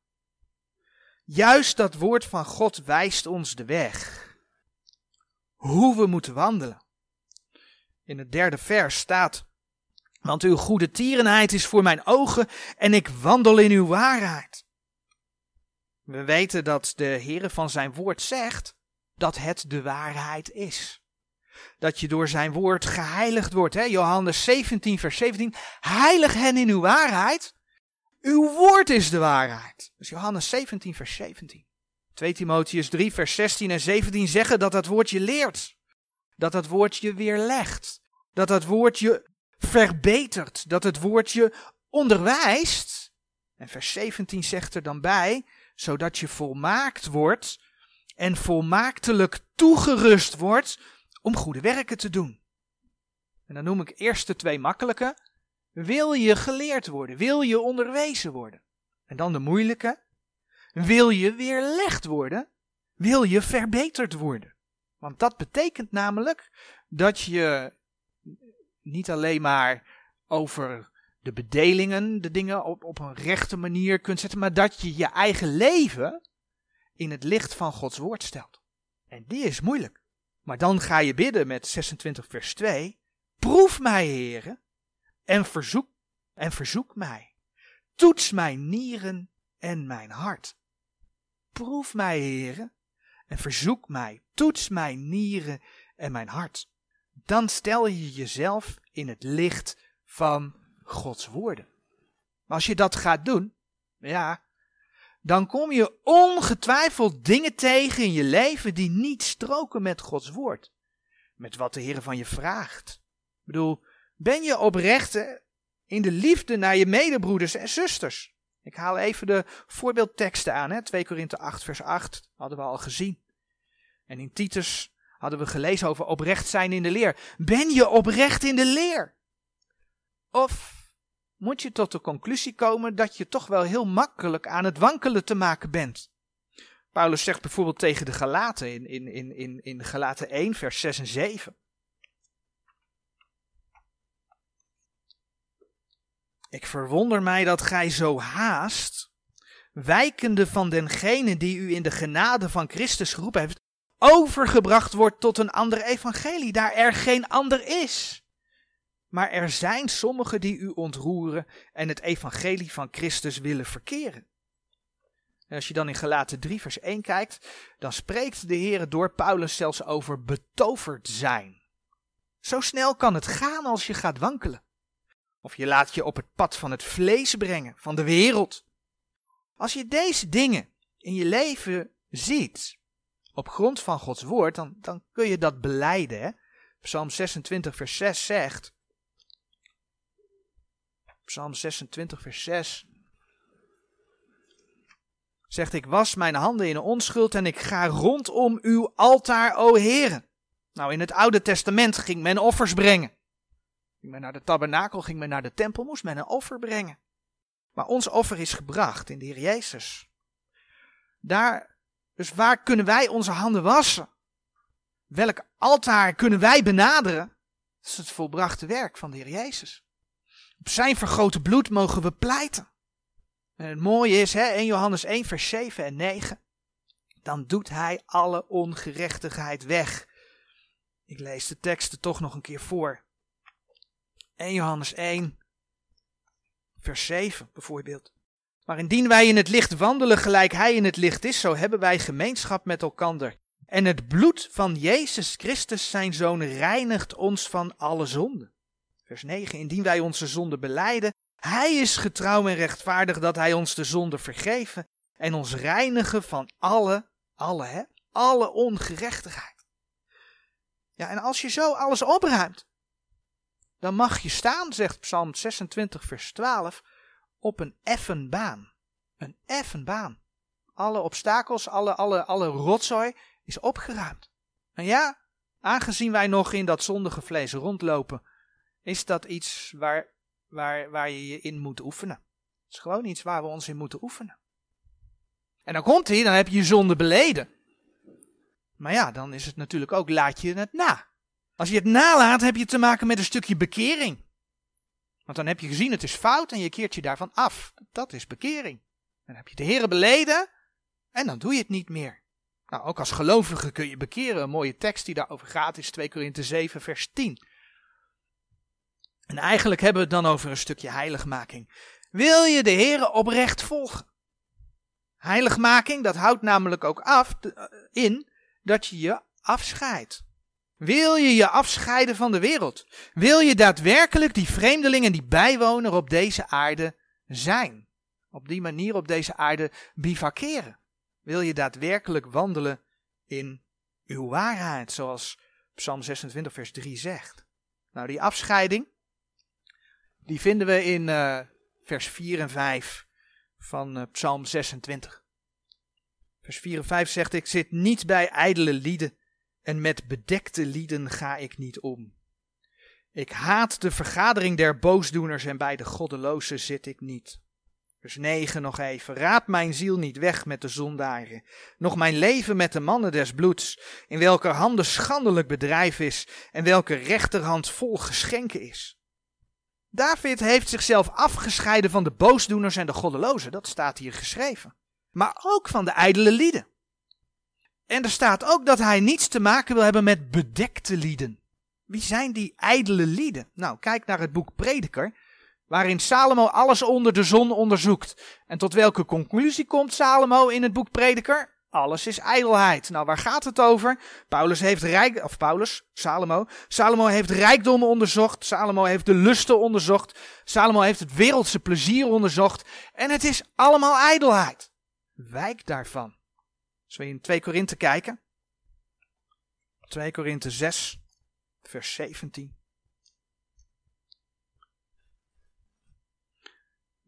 Juist 1.25 1.77
dat 1.77 1.93
woord 1.93 2.25
van 2.25 2.45
God 2.45 2.77
wijst 2.77 3.25
ons 3.25 3.55
de 3.55 3.65
weg. 3.65 4.27
Hoe 5.55 5.95
we 5.95 6.05
moeten 6.05 6.33
wandelen. 6.33 6.85
In 8.03 8.17
het 8.17 8.31
derde 8.31 8.57
vers 8.57 8.97
staat, 8.97 9.48
want 10.21 10.43
uw 10.43 10.55
goede 10.55 10.91
tierenheid 10.91 11.53
is 11.53 11.65
voor 11.65 11.83
mijn 11.83 12.05
ogen 12.05 12.47
en 12.77 12.93
ik 12.93 13.07
wandel 13.07 13.57
in 13.57 13.71
uw 13.71 13.87
waarheid. 13.87 14.63
We 16.03 16.23
weten 16.23 16.63
dat 16.63 16.93
de 16.95 17.03
Heere 17.03 17.49
van 17.49 17.69
zijn 17.69 17.93
woord 17.93 18.21
zegt 18.21 18.75
dat 19.15 19.37
het 19.37 19.63
de 19.67 19.81
waarheid 19.81 20.49
is. 20.49 21.01
Dat 21.79 21.99
je 21.99 22.07
door 22.07 22.27
zijn 22.27 22.51
woord 22.51 22.85
geheiligd 22.85 23.53
wordt. 23.53 23.73
Hè? 23.73 23.83
Johannes 23.83 24.43
17, 24.43 24.99
vers 24.99 25.17
17. 25.17 25.53
Heilig 25.79 26.33
hen 26.33 26.57
in 26.57 26.69
uw 26.69 26.79
waarheid. 26.79 27.53
Uw 28.21 28.53
woord 28.53 28.89
is 28.89 29.09
de 29.09 29.17
waarheid. 29.17 29.91
Dus 29.97 30.09
Johannes 30.09 30.49
17, 30.49 30.95
vers 30.95 31.15
17. 31.15 31.65
2 32.13 32.33
Timotheus 32.33 32.89
3, 32.89 33.13
vers 33.13 33.35
16 33.35 33.71
en 33.71 33.79
17 33.79 34.27
zeggen 34.27 34.59
dat 34.59 34.71
dat 34.71 34.85
woord 34.85 35.09
je 35.09 35.19
leert. 35.19 35.75
Dat 36.35 36.51
dat 36.51 36.67
woord 36.67 36.97
je 36.97 37.13
weerlegt. 37.13 38.01
Dat 38.33 38.47
dat 38.47 38.65
woord 38.65 38.99
je 38.99 39.28
verbetert, 39.59 40.69
dat 40.69 40.83
het 40.83 40.99
woordje 40.99 41.53
onderwijst. 41.89 43.13
En 43.57 43.67
vers 43.67 43.91
17 43.91 44.43
zegt 44.43 44.75
er 44.75 44.83
dan 44.83 45.01
bij, 45.01 45.45
zodat 45.75 46.17
je 46.17 46.27
volmaakt 46.27 47.05
wordt 47.05 47.59
en 48.15 48.35
volmaaktelijk 48.35 49.39
toegerust 49.55 50.37
wordt 50.37 50.79
om 51.21 51.35
goede 51.35 51.61
werken 51.61 51.97
te 51.97 52.09
doen. 52.09 52.41
En 53.45 53.55
dan 53.55 53.63
noem 53.63 53.81
ik 53.81 53.93
eerst 53.95 54.27
de 54.27 54.35
twee 54.35 54.59
makkelijke. 54.59 55.17
Wil 55.71 56.13
je 56.13 56.35
geleerd 56.35 56.87
worden? 56.87 57.17
Wil 57.17 57.41
je 57.41 57.59
onderwezen 57.59 58.31
worden? 58.31 58.61
En 59.05 59.17
dan 59.17 59.33
de 59.33 59.39
moeilijke. 59.39 59.99
Wil 60.71 61.09
je 61.09 61.33
weerlegd 61.33 62.05
worden? 62.05 62.49
Wil 62.93 63.23
je 63.23 63.41
verbeterd 63.41 64.13
worden? 64.13 64.55
Want 64.97 65.19
dat 65.19 65.37
betekent 65.37 65.91
namelijk 65.91 66.49
dat 66.87 67.19
je 67.19 67.73
niet 68.91 69.11
alleen 69.11 69.41
maar 69.41 69.87
over 70.27 70.89
de 71.21 71.33
bedelingen, 71.33 72.21
de 72.21 72.31
dingen 72.31 72.63
op, 72.63 72.83
op 72.83 72.99
een 72.99 73.13
rechte 73.13 73.57
manier 73.57 73.99
kunt 73.99 74.19
zetten, 74.19 74.39
maar 74.39 74.53
dat 74.53 74.81
je 74.81 74.95
je 74.95 75.05
eigen 75.05 75.55
leven 75.55 76.29
in 76.93 77.11
het 77.11 77.23
licht 77.23 77.53
van 77.53 77.71
Gods 77.71 77.97
woord 77.97 78.23
stelt. 78.23 78.61
En 79.07 79.23
die 79.27 79.43
is 79.43 79.61
moeilijk. 79.61 80.01
Maar 80.41 80.57
dan 80.57 80.81
ga 80.81 80.97
je 80.97 81.13
bidden 81.13 81.47
met 81.47 81.67
26 81.67 82.25
vers 82.27 82.53
2. 82.53 82.99
Proef 83.39 83.79
mij, 83.79 84.05
heren, 84.05 84.59
en 85.23 85.45
verzoek, 85.45 85.89
en 86.33 86.51
verzoek 86.51 86.95
mij. 86.95 87.35
Toets 87.95 88.31
mijn 88.31 88.69
nieren 88.69 89.29
en 89.57 89.87
mijn 89.87 90.11
hart. 90.11 90.57
Proef 91.51 91.93
mij, 91.93 92.19
heren, 92.19 92.73
en 93.27 93.37
verzoek 93.37 93.87
mij. 93.87 94.21
Toets 94.33 94.69
mijn 94.69 95.09
nieren 95.09 95.61
en 95.95 96.11
mijn 96.11 96.27
hart 96.27 96.69
dan 97.25 97.49
stel 97.49 97.87
je 97.87 98.11
jezelf 98.11 98.77
in 98.91 99.07
het 99.07 99.23
licht 99.23 99.77
van 100.05 100.55
Gods 100.83 101.27
woorden. 101.27 101.67
Maar 102.45 102.57
als 102.57 102.65
je 102.65 102.75
dat 102.75 102.95
gaat 102.95 103.25
doen, 103.25 103.53
ja, 103.97 104.43
dan 105.21 105.47
kom 105.47 105.71
je 105.71 105.99
ongetwijfeld 106.03 107.25
dingen 107.25 107.55
tegen 107.55 108.03
in 108.03 108.11
je 108.11 108.23
leven 108.23 108.73
die 108.73 108.89
niet 108.89 109.23
stroken 109.23 109.81
met 109.81 110.01
Gods 110.01 110.29
woord. 110.29 110.71
Met 111.35 111.55
wat 111.55 111.73
de 111.73 111.81
Heer 111.81 112.01
van 112.01 112.17
je 112.17 112.25
vraagt. 112.25 113.01
Ik 113.39 113.43
bedoel, 113.43 113.83
ben 114.15 114.43
je 114.43 114.57
oprecht 114.57 115.15
in 115.85 116.01
de 116.01 116.11
liefde 116.11 116.57
naar 116.57 116.75
je 116.75 116.85
medebroeders 116.85 117.55
en 117.55 117.69
zusters? 117.69 118.37
Ik 118.63 118.75
haal 118.75 118.97
even 118.97 119.27
de 119.27 119.43
voorbeeldteksten 119.67 120.53
aan. 120.53 120.71
Hè? 120.71 120.81
2 120.81 121.05
Korinthe 121.05 121.37
8 121.37 121.63
vers 121.63 121.81
8 121.81 122.29
hadden 122.35 122.57
we 122.57 122.63
al 122.63 122.77
gezien. 122.77 123.19
En 124.05 124.19
in 124.19 124.33
Titus 124.33 124.93
hadden 125.19 125.39
we 125.39 125.45
gelezen 125.45 125.87
over 125.87 126.05
oprecht 126.05 126.47
zijn 126.47 126.73
in 126.73 126.83
de 126.83 126.91
leer. 126.91 127.35
Ben 127.37 127.69
je 127.69 127.87
oprecht 127.87 128.43
in 128.43 128.55
de 128.55 128.65
leer? 128.65 129.15
Of 130.31 130.77
moet 131.35 131.61
je 131.61 131.71
tot 131.71 131.91
de 131.91 132.01
conclusie 132.01 132.55
komen 132.55 132.95
dat 132.95 133.17
je 133.17 133.27
toch 133.27 133.47
wel 133.47 133.63
heel 133.63 133.85
makkelijk 133.85 134.47
aan 134.47 134.63
het 134.63 134.77
wankelen 134.77 135.25
te 135.25 135.35
maken 135.35 135.71
bent? 135.71 136.11
Paulus 136.91 137.23
zegt 137.23 137.41
bijvoorbeeld 137.41 137.79
tegen 137.79 138.05
de 138.05 138.11
Galaten 138.11 138.73
in, 138.73 138.85
in, 138.85 139.07
in, 139.07 139.35
in, 139.35 139.59
in 139.59 139.83
Galaten 139.83 140.29
1 140.29 140.53
vers 140.53 140.79
6 140.79 140.99
en 140.99 141.07
7. 141.07 141.57
Ik 146.49 146.65
verwonder 146.65 147.23
mij 147.23 147.43
dat 147.43 147.61
gij 147.61 147.89
zo 147.89 148.19
haast, 148.19 149.11
wijkende 149.71 150.47
van 150.47 150.69
dengene 150.69 151.37
die 151.37 151.57
u 151.57 151.75
in 151.75 151.83
de 151.83 151.91
genade 151.91 152.49
van 152.49 152.69
Christus 152.69 153.13
geroepen 153.13 153.41
heeft, 153.41 153.59
overgebracht 153.99 154.93
wordt 154.93 155.19
tot 155.19 155.37
een 155.37 155.49
ander 155.49 155.81
evangelie, 155.83 156.51
daar 156.51 156.73
er 156.73 156.93
geen 156.93 157.27
ander 157.27 157.67
is. 157.67 158.23
Maar 159.07 159.29
er 159.29 159.49
zijn 159.49 159.89
sommigen 159.89 160.41
die 160.41 160.57
u 160.57 160.67
ontroeren 160.67 161.45
en 161.73 161.87
het 161.87 162.01
evangelie 162.01 162.71
van 162.71 162.87
Christus 162.91 163.37
willen 163.37 163.65
verkeren. 163.65 164.27
En 165.47 165.55
als 165.55 165.67
je 165.67 165.73
dan 165.73 165.87
in 165.87 165.95
Galaten 165.95 166.39
3 166.39 166.61
vers 166.61 166.79
1 166.79 167.01
kijkt, 167.01 167.47
dan 167.79 167.93
spreekt 167.93 168.47
de 168.47 168.55
Heer 168.55 168.89
door 168.89 169.11
Paulus 169.11 169.55
zelfs 169.55 169.83
over 169.83 170.23
betoverd 170.23 171.07
zijn. 171.07 171.61
Zo 172.39 172.59
snel 172.59 172.95
kan 172.95 173.13
het 173.13 173.27
gaan 173.27 173.65
als 173.65 173.87
je 173.87 173.93
gaat 173.93 174.17
wankelen. 174.17 174.63
Of 175.41 175.55
je 175.55 175.65
laat 175.65 175.95
je 175.95 176.05
op 176.05 176.15
het 176.15 176.33
pad 176.35 176.57
van 176.57 176.71
het 176.71 176.83
vlees 176.83 177.35
brengen, 177.35 177.73
van 177.77 177.95
de 177.95 178.03
wereld. 178.03 178.65
Als 179.55 179.73
je 179.73 179.87
deze 179.87 180.29
dingen 180.29 180.69
in 180.97 181.13
je 181.13 181.25
leven 181.25 181.91
ziet, 182.09 182.78
op 183.39 183.49
grond 183.49 183.79
van 183.79 183.99
Gods 183.99 184.23
woord, 184.23 184.55
dan, 184.55 184.75
dan 184.77 185.03
kun 185.11 185.27
je 185.27 185.37
dat 185.37 185.61
beleiden. 185.61 186.39
Psalm 186.81 187.09
26, 187.09 187.75
vers 187.75 187.97
6 187.97 188.25
zegt. 188.25 188.73
Psalm 191.25 191.53
26, 191.53 192.21
vers 192.21 192.43
6. 192.43 192.85
Zegt, 195.47 195.73
ik 195.73 195.85
was 195.85 196.15
mijn 196.15 196.35
handen 196.35 196.67
in 196.67 196.77
onschuld 196.77 197.35
en 197.35 197.45
ik 197.45 197.59
ga 197.59 197.87
rondom 197.87 198.59
uw 198.61 198.91
altaar, 198.95 199.55
o 199.55 199.75
Heere. 199.75 200.27
Nou, 200.73 200.93
in 200.93 200.99
het 200.99 201.11
Oude 201.11 201.41
Testament 201.41 201.97
ging 201.97 202.21
men 202.21 202.37
offers 202.37 202.73
brengen. 202.73 203.11
Ging 203.99 204.11
men 204.11 204.21
naar 204.21 204.33
de 204.33 204.43
tabernakel, 204.43 205.01
ging 205.01 205.19
men 205.19 205.29
naar 205.29 205.41
de 205.41 205.53
tempel, 205.53 205.83
moest 205.83 206.03
men 206.03 206.17
een 206.17 206.25
offer 206.25 206.59
brengen. 206.59 206.99
Maar 207.73 207.85
ons 207.85 208.07
offer 208.07 208.39
is 208.39 208.53
gebracht 208.53 209.09
in 209.09 209.19
de 209.19 209.25
Heer 209.25 209.39
Jezus. 209.39 210.09
Daar, 211.19 211.68
dus 212.19 212.33
waar 212.33 212.63
kunnen 212.63 212.85
wij 212.85 213.07
onze 213.07 213.31
handen 213.31 213.63
wassen? 213.63 214.09
Welk 215.07 215.45
altaar 215.57 216.15
kunnen 216.15 216.39
wij 216.39 216.63
benaderen? 216.63 217.27
Dat 217.81 217.91
is 217.91 217.97
het 217.97 218.09
volbrachte 218.09 218.65
werk 218.65 218.97
van 218.97 219.11
de 219.11 219.17
Heer 219.17 219.29
Jezus. 219.29 219.85
Op 220.59 220.69
zijn 220.69 220.95
vergrote 220.95 221.41
bloed 221.41 221.69
mogen 221.69 222.01
we 222.01 222.11
pleiten. 222.11 222.69
En 223.55 223.65
het 223.65 223.79
mooie 223.79 224.21
is, 224.21 224.33
hè, 224.33 224.43
1 224.43 224.65
Johannes 224.65 225.03
1, 225.03 225.25
vers 225.25 225.49
7 225.49 225.85
en 225.85 225.95
9. 225.95 226.41
Dan 227.21 227.45
doet 227.45 227.69
hij 227.69 228.01
alle 228.05 228.47
ongerechtigheid 228.47 229.63
weg. 229.63 230.07
Ik 231.05 231.19
lees 231.19 231.47
de 231.47 231.59
teksten 231.59 231.99
toch 231.99 232.19
nog 232.19 232.33
een 232.33 232.41
keer 232.41 232.61
voor. 232.61 233.03
1 234.35 234.53
Johannes 234.53 234.93
1, 234.93 235.39
vers 236.79 237.05
7 237.05 237.49
bijvoorbeeld. 237.53 238.11
Maar 238.69 238.79
indien 238.79 239.07
wij 239.07 239.27
in 239.27 239.35
het 239.35 239.47
licht 239.47 239.77
wandelen 239.77 240.17
gelijk 240.17 240.51
hij 240.51 240.75
in 240.75 240.83
het 240.83 240.97
licht 240.97 241.25
is, 241.25 241.39
zo 241.39 241.55
hebben 241.55 241.79
wij 241.79 241.99
gemeenschap 241.99 242.65
met 242.65 242.81
elkander. 242.81 243.35
En 243.65 243.85
het 243.85 244.07
bloed 244.07 244.49
van 244.51 244.75
Jezus 244.75 245.33
Christus, 245.37 245.89
zijn 245.89 246.13
zoon, 246.13 246.43
reinigt 246.43 247.15
ons 247.15 247.47
van 247.47 247.77
alle 247.77 248.05
zonden. 248.05 248.53
Vers 249.03 249.23
9. 249.23 249.59
Indien 249.59 249.83
wij 249.83 249.99
onze 249.99 250.27
zonde 250.27 250.57
beleiden, 250.57 251.13
hij 251.35 251.75
is 251.75 251.97
getrouw 251.97 252.47
en 252.47 252.55
rechtvaardig 252.55 253.19
dat 253.19 253.35
hij 253.35 253.53
ons 253.53 253.75
de 253.75 253.83
zonde 253.83 254.17
vergeven 254.17 254.87
en 255.15 255.33
ons 255.33 255.55
reinigen 255.55 256.23
van 256.23 256.49
alle, 256.59 257.09
alle, 257.35 257.65
hè, 257.65 257.83
alle 258.11 258.51
ongerechtigheid. 258.51 259.65
Ja, 260.93 261.09
en 261.09 261.17
als 261.17 261.41
je 261.41 261.49
zo 261.49 261.73
alles 261.73 262.01
opruimt, 262.01 262.67
dan 263.79 263.95
mag 263.95 264.19
je 264.19 264.29
staan, 264.29 264.73
zegt 264.73 264.99
Psalm 264.99 265.35
26, 265.35 266.03
vers 266.03 266.31
12, 266.31 266.81
op 267.39 267.59
een 267.59 267.75
effen 267.83 268.29
baan. 268.29 268.68
Een 269.19 269.37
effen 269.45 269.83
baan. 269.83 270.19
Alle 270.73 270.99
obstakels, 270.99 271.67
alle, 271.67 271.95
alle, 271.95 272.25
alle 272.25 272.47
rotzooi 272.47 273.13
is 273.43 273.59
opgeruimd. 273.59 274.31
En 274.73 274.85
ja, 274.85 275.17
aangezien 275.59 276.11
wij 276.11 276.27
nog 276.27 276.53
in 276.53 276.65
dat 276.65 276.83
zondige 276.83 277.21
vlees 277.21 277.53
rondlopen, 277.53 278.21
is 278.83 279.05
dat 279.05 279.25
iets 279.25 279.73
waar, 279.77 280.07
waar, 280.47 280.89
waar 280.89 281.09
je 281.09 281.27
je 281.27 281.39
in 281.39 281.59
moet 281.59 281.79
oefenen. 281.79 282.15
Het 282.15 282.73
is 282.73 282.79
gewoon 282.79 283.05
iets 283.05 283.21
waar 283.21 283.41
we 283.41 283.47
ons 283.47 283.67
in 283.67 283.77
moeten 283.77 284.03
oefenen. 284.03 284.37
En 285.63 285.73
dan 285.73 285.83
komt 285.83 286.07
hij, 286.07 286.23
dan 286.23 286.33
heb 286.33 286.47
je 286.47 286.55
je 286.55 286.63
zonde 286.63 286.95
beleden. 286.95 287.49
Maar 288.75 288.93
ja, 288.93 289.11
dan 289.11 289.33
is 289.33 289.45
het 289.45 289.55
natuurlijk 289.55 289.91
ook, 289.91 290.09
laat 290.09 290.41
je 290.41 290.53
het 290.53 290.73
na. 290.73 291.07
Als 291.55 291.69
je 291.69 291.75
het 291.75 291.83
nalaat, 291.83 292.41
heb 292.41 292.55
je 292.55 292.65
te 292.65 292.77
maken 292.77 293.07
met 293.07 293.17
een 293.17 293.23
stukje 293.23 293.55
bekering. 293.55 294.25
Want 295.23 295.37
dan 295.37 295.47
heb 295.47 295.59
je 295.59 295.67
gezien, 295.67 295.91
het 295.91 296.03
is 296.03 296.15
fout 296.15 296.51
en 296.51 296.59
je 296.59 296.69
keert 296.69 296.95
je 296.95 297.01
daarvan 297.01 297.31
af. 297.33 297.73
Dat 297.91 298.13
is 298.13 298.27
bekering. 298.27 298.81
Dan 299.29 299.37
heb 299.37 299.47
je 299.47 299.55
de 299.55 299.63
Heer 299.63 299.87
beleden 299.87 300.49
en 301.11 301.25
dan 301.25 301.39
doe 301.39 301.53
je 301.53 301.59
het 301.59 301.69
niet 301.69 301.89
meer. 301.89 302.23
Nou, 302.67 302.83
ook 302.83 302.99
als 302.99 303.11
gelovige 303.11 303.71
kun 303.71 303.87
je 303.87 303.97
bekeren. 303.97 304.41
Een 304.41 304.49
mooie 304.49 304.77
tekst 304.77 305.05
die 305.05 305.13
daarover 305.13 305.47
gaat 305.47 305.77
is 305.77 305.91
2 305.91 306.09
Korinthe 306.09 306.43
7 306.43 306.81
vers 306.81 307.09
10. 307.13 307.47
En 309.25 309.37
eigenlijk 309.37 309.81
hebben 309.81 310.01
we 310.01 310.15
het 310.15 310.23
dan 310.23 310.31
over 310.31 310.49
een 310.49 310.57
stukje 310.57 310.89
heiligmaking. 310.89 311.71
Wil 312.11 312.43
je 312.43 312.63
de 312.63 312.69
Heer 312.69 313.09
oprecht 313.09 313.61
volgen? 313.61 314.07
Heiligmaking, 315.17 316.03
dat 316.03 316.15
houdt 316.15 316.41
namelijk 316.41 316.83
ook 316.83 316.99
af 316.99 317.33
eh, 317.39 317.63
in 317.91 318.29
dat 318.61 318.85
je 318.85 318.99
je 318.99 319.21
afscheidt. 319.41 320.23
Wil 320.75 321.15
je 321.15 321.35
je 321.35 321.49
afscheiden 321.49 322.15
van 322.15 322.31
de 322.31 322.39
wereld? 322.39 322.87
Wil 323.13 323.39
je 323.39 323.55
daadwerkelijk 323.55 324.33
die 324.33 324.49
vreemdelingen 324.49 325.11
die 325.11 325.23
bijwoner 325.23 325.93
op 325.93 326.09
deze 326.09 326.47
aarde 326.47 326.95
zijn? 327.27 327.88
Op 328.31 328.47
die 328.47 328.61
manier 328.61 328.95
op 328.95 329.07
deze 329.07 329.35
aarde 329.35 329.71
bivakeren? 329.95 330.79
Wil 331.21 331.41
je 331.41 331.53
daadwerkelijk 331.53 332.25
wandelen 332.25 332.81
in 333.25 333.63
uw 334.05 334.27
waarheid, 334.27 334.91
zoals 334.91 335.39
Psalm 335.73 336.01
26, 336.01 336.53
vers 336.53 336.71
3 336.71 336.97
zegt? 336.97 337.45
Nou, 337.91 338.07
die 338.07 338.21
afscheiding, 338.21 338.87
die 340.19 340.39
vinden 340.39 340.67
we 340.67 340.83
in 340.83 341.07
uh, 341.07 341.39
vers 341.83 342.07
4 342.07 342.39
en 342.39 342.49
5 342.49 343.07
van 343.57 343.97
uh, 343.97 344.03
Psalm 344.11 344.45
26. 344.45 345.23
Vers 346.41 346.59
4 346.59 346.77
en 346.77 346.85
5 346.85 347.09
zegt: 347.09 347.33
Ik 347.33 347.45
zit 347.45 347.71
niet 347.71 348.05
bij 348.05 348.29
ijdele 348.29 348.73
lieden 348.73 349.17
en 349.61 349.81
met 349.81 350.07
bedekte 350.07 350.65
lieden 350.65 351.09
ga 351.09 351.37
ik 351.37 351.57
niet 351.57 351.79
om. 351.79 352.17
Ik 353.11 353.31
haat 353.31 353.81
de 353.81 353.91
vergadering 353.91 354.57
der 354.57 354.79
boosdoeners 354.79 355.45
en 355.45 355.57
bij 355.57 355.75
de 355.75 355.85
goddelozen 355.85 356.59
zit 356.59 356.85
ik 356.85 356.99
niet. 356.99 357.41
Vers 357.99 358.15
9 358.15 358.61
nog 358.61 358.79
even. 358.79 359.15
Raad 359.15 359.47
mijn 359.47 359.73
ziel 359.73 359.97
niet 359.97 360.17
weg 360.17 360.45
met 360.45 360.61
de 360.61 360.67
zondaren, 360.67 361.43
nog 361.77 361.95
mijn 361.95 362.17
leven 362.17 362.57
met 362.57 362.73
de 362.73 362.79
mannen 362.79 363.11
des 363.11 363.33
bloeds, 363.33 363.79
in 364.07 364.19
welker 364.19 364.51
handen 364.51 364.85
schandelijk 364.85 365.47
bedrijf 365.47 365.99
is 365.99 366.27
en 366.51 366.63
welke 366.63 366.93
rechterhand 366.93 367.69
vol 367.69 367.97
geschenken 367.97 368.61
is. 368.61 368.99
David 369.89 370.39
heeft 370.39 370.69
zichzelf 370.69 371.09
afgescheiden 371.09 371.91
van 371.91 372.03
de 372.03 372.11
boosdoeners 372.11 372.75
en 372.75 372.85
de 372.85 372.93
goddelozen, 372.93 373.51
dat 373.51 373.67
staat 373.67 373.97
hier 373.97 374.13
geschreven. 374.13 374.75
Maar 375.09 375.39
ook 375.43 375.67
van 375.67 375.85
de 375.85 375.91
ijdele 375.91 376.31
lieden. 376.31 376.67
En 377.85 378.03
er 378.03 378.09
staat 378.09 378.43
ook 378.43 378.65
dat 378.65 378.79
hij 378.79 378.99
niets 378.99 379.27
te 379.27 379.39
maken 379.39 379.75
wil 379.75 379.83
hebben 379.83 380.03
met 380.03 380.31
bedekte 380.31 380.97
lieden. 380.97 381.39
Wie 381.85 382.01
zijn 382.01 382.31
die 382.33 382.53
ijdele 382.55 383.05
lieden? 383.05 383.49
Nou, 383.53 383.79
kijk 383.79 384.05
naar 384.05 384.19
het 384.19 384.33
boek 384.33 384.55
Prediker, 384.55 385.13
waarin 385.69 385.99
Salomo 385.99 386.45
alles 386.45 386.81
onder 386.81 387.13
de 387.13 387.23
zon 387.23 387.51
onderzoekt. 387.51 388.41
En 388.47 388.57
tot 388.57 388.73
welke 388.73 389.05
conclusie 389.05 389.65
komt 389.65 389.93
Salomo 389.93 390.47
in 390.47 390.63
het 390.63 390.73
boek 390.73 390.91
Prediker? 390.91 391.57
Alles 391.69 392.07
is 392.07 392.19
ijdelheid. 392.19 392.89
Nou, 392.89 393.05
waar 393.05 393.17
gaat 393.17 393.43
het 393.43 393.59
over? 393.59 393.99
Paulus 394.27 394.59
heeft 394.59 394.83
rijk, 394.83 395.23
of 395.23 395.37
Paulus, 395.37 395.83
Salomo. 395.93 396.45
Salomo 396.67 397.05
heeft 397.05 397.29
rijkdommen 397.29 397.87
onderzocht. 397.87 398.45
Salomo 398.45 398.83
heeft 398.83 399.05
de 399.05 399.13
lusten 399.13 399.59
onderzocht. 399.59 400.19
Salomo 400.43 400.81
heeft 400.81 400.99
het 400.99 401.13
wereldse 401.13 401.59
plezier 401.59 402.05
onderzocht. 402.05 402.69
En 402.93 403.09
het 403.09 403.23
is 403.23 403.43
allemaal 403.55 403.97
ijdelheid. 403.97 404.71
Wijk 405.13 405.65
daarvan. 405.65 406.15
Als 406.85 406.97
we 406.97 407.07
in 407.07 407.21
2 407.21 407.41
Korinthe 407.41 407.75
kijken. 407.75 408.21
2 409.87 410.11
Korinthe 410.11 410.49
6, 410.49 410.99
vers 411.61 411.93
17. 411.93 412.58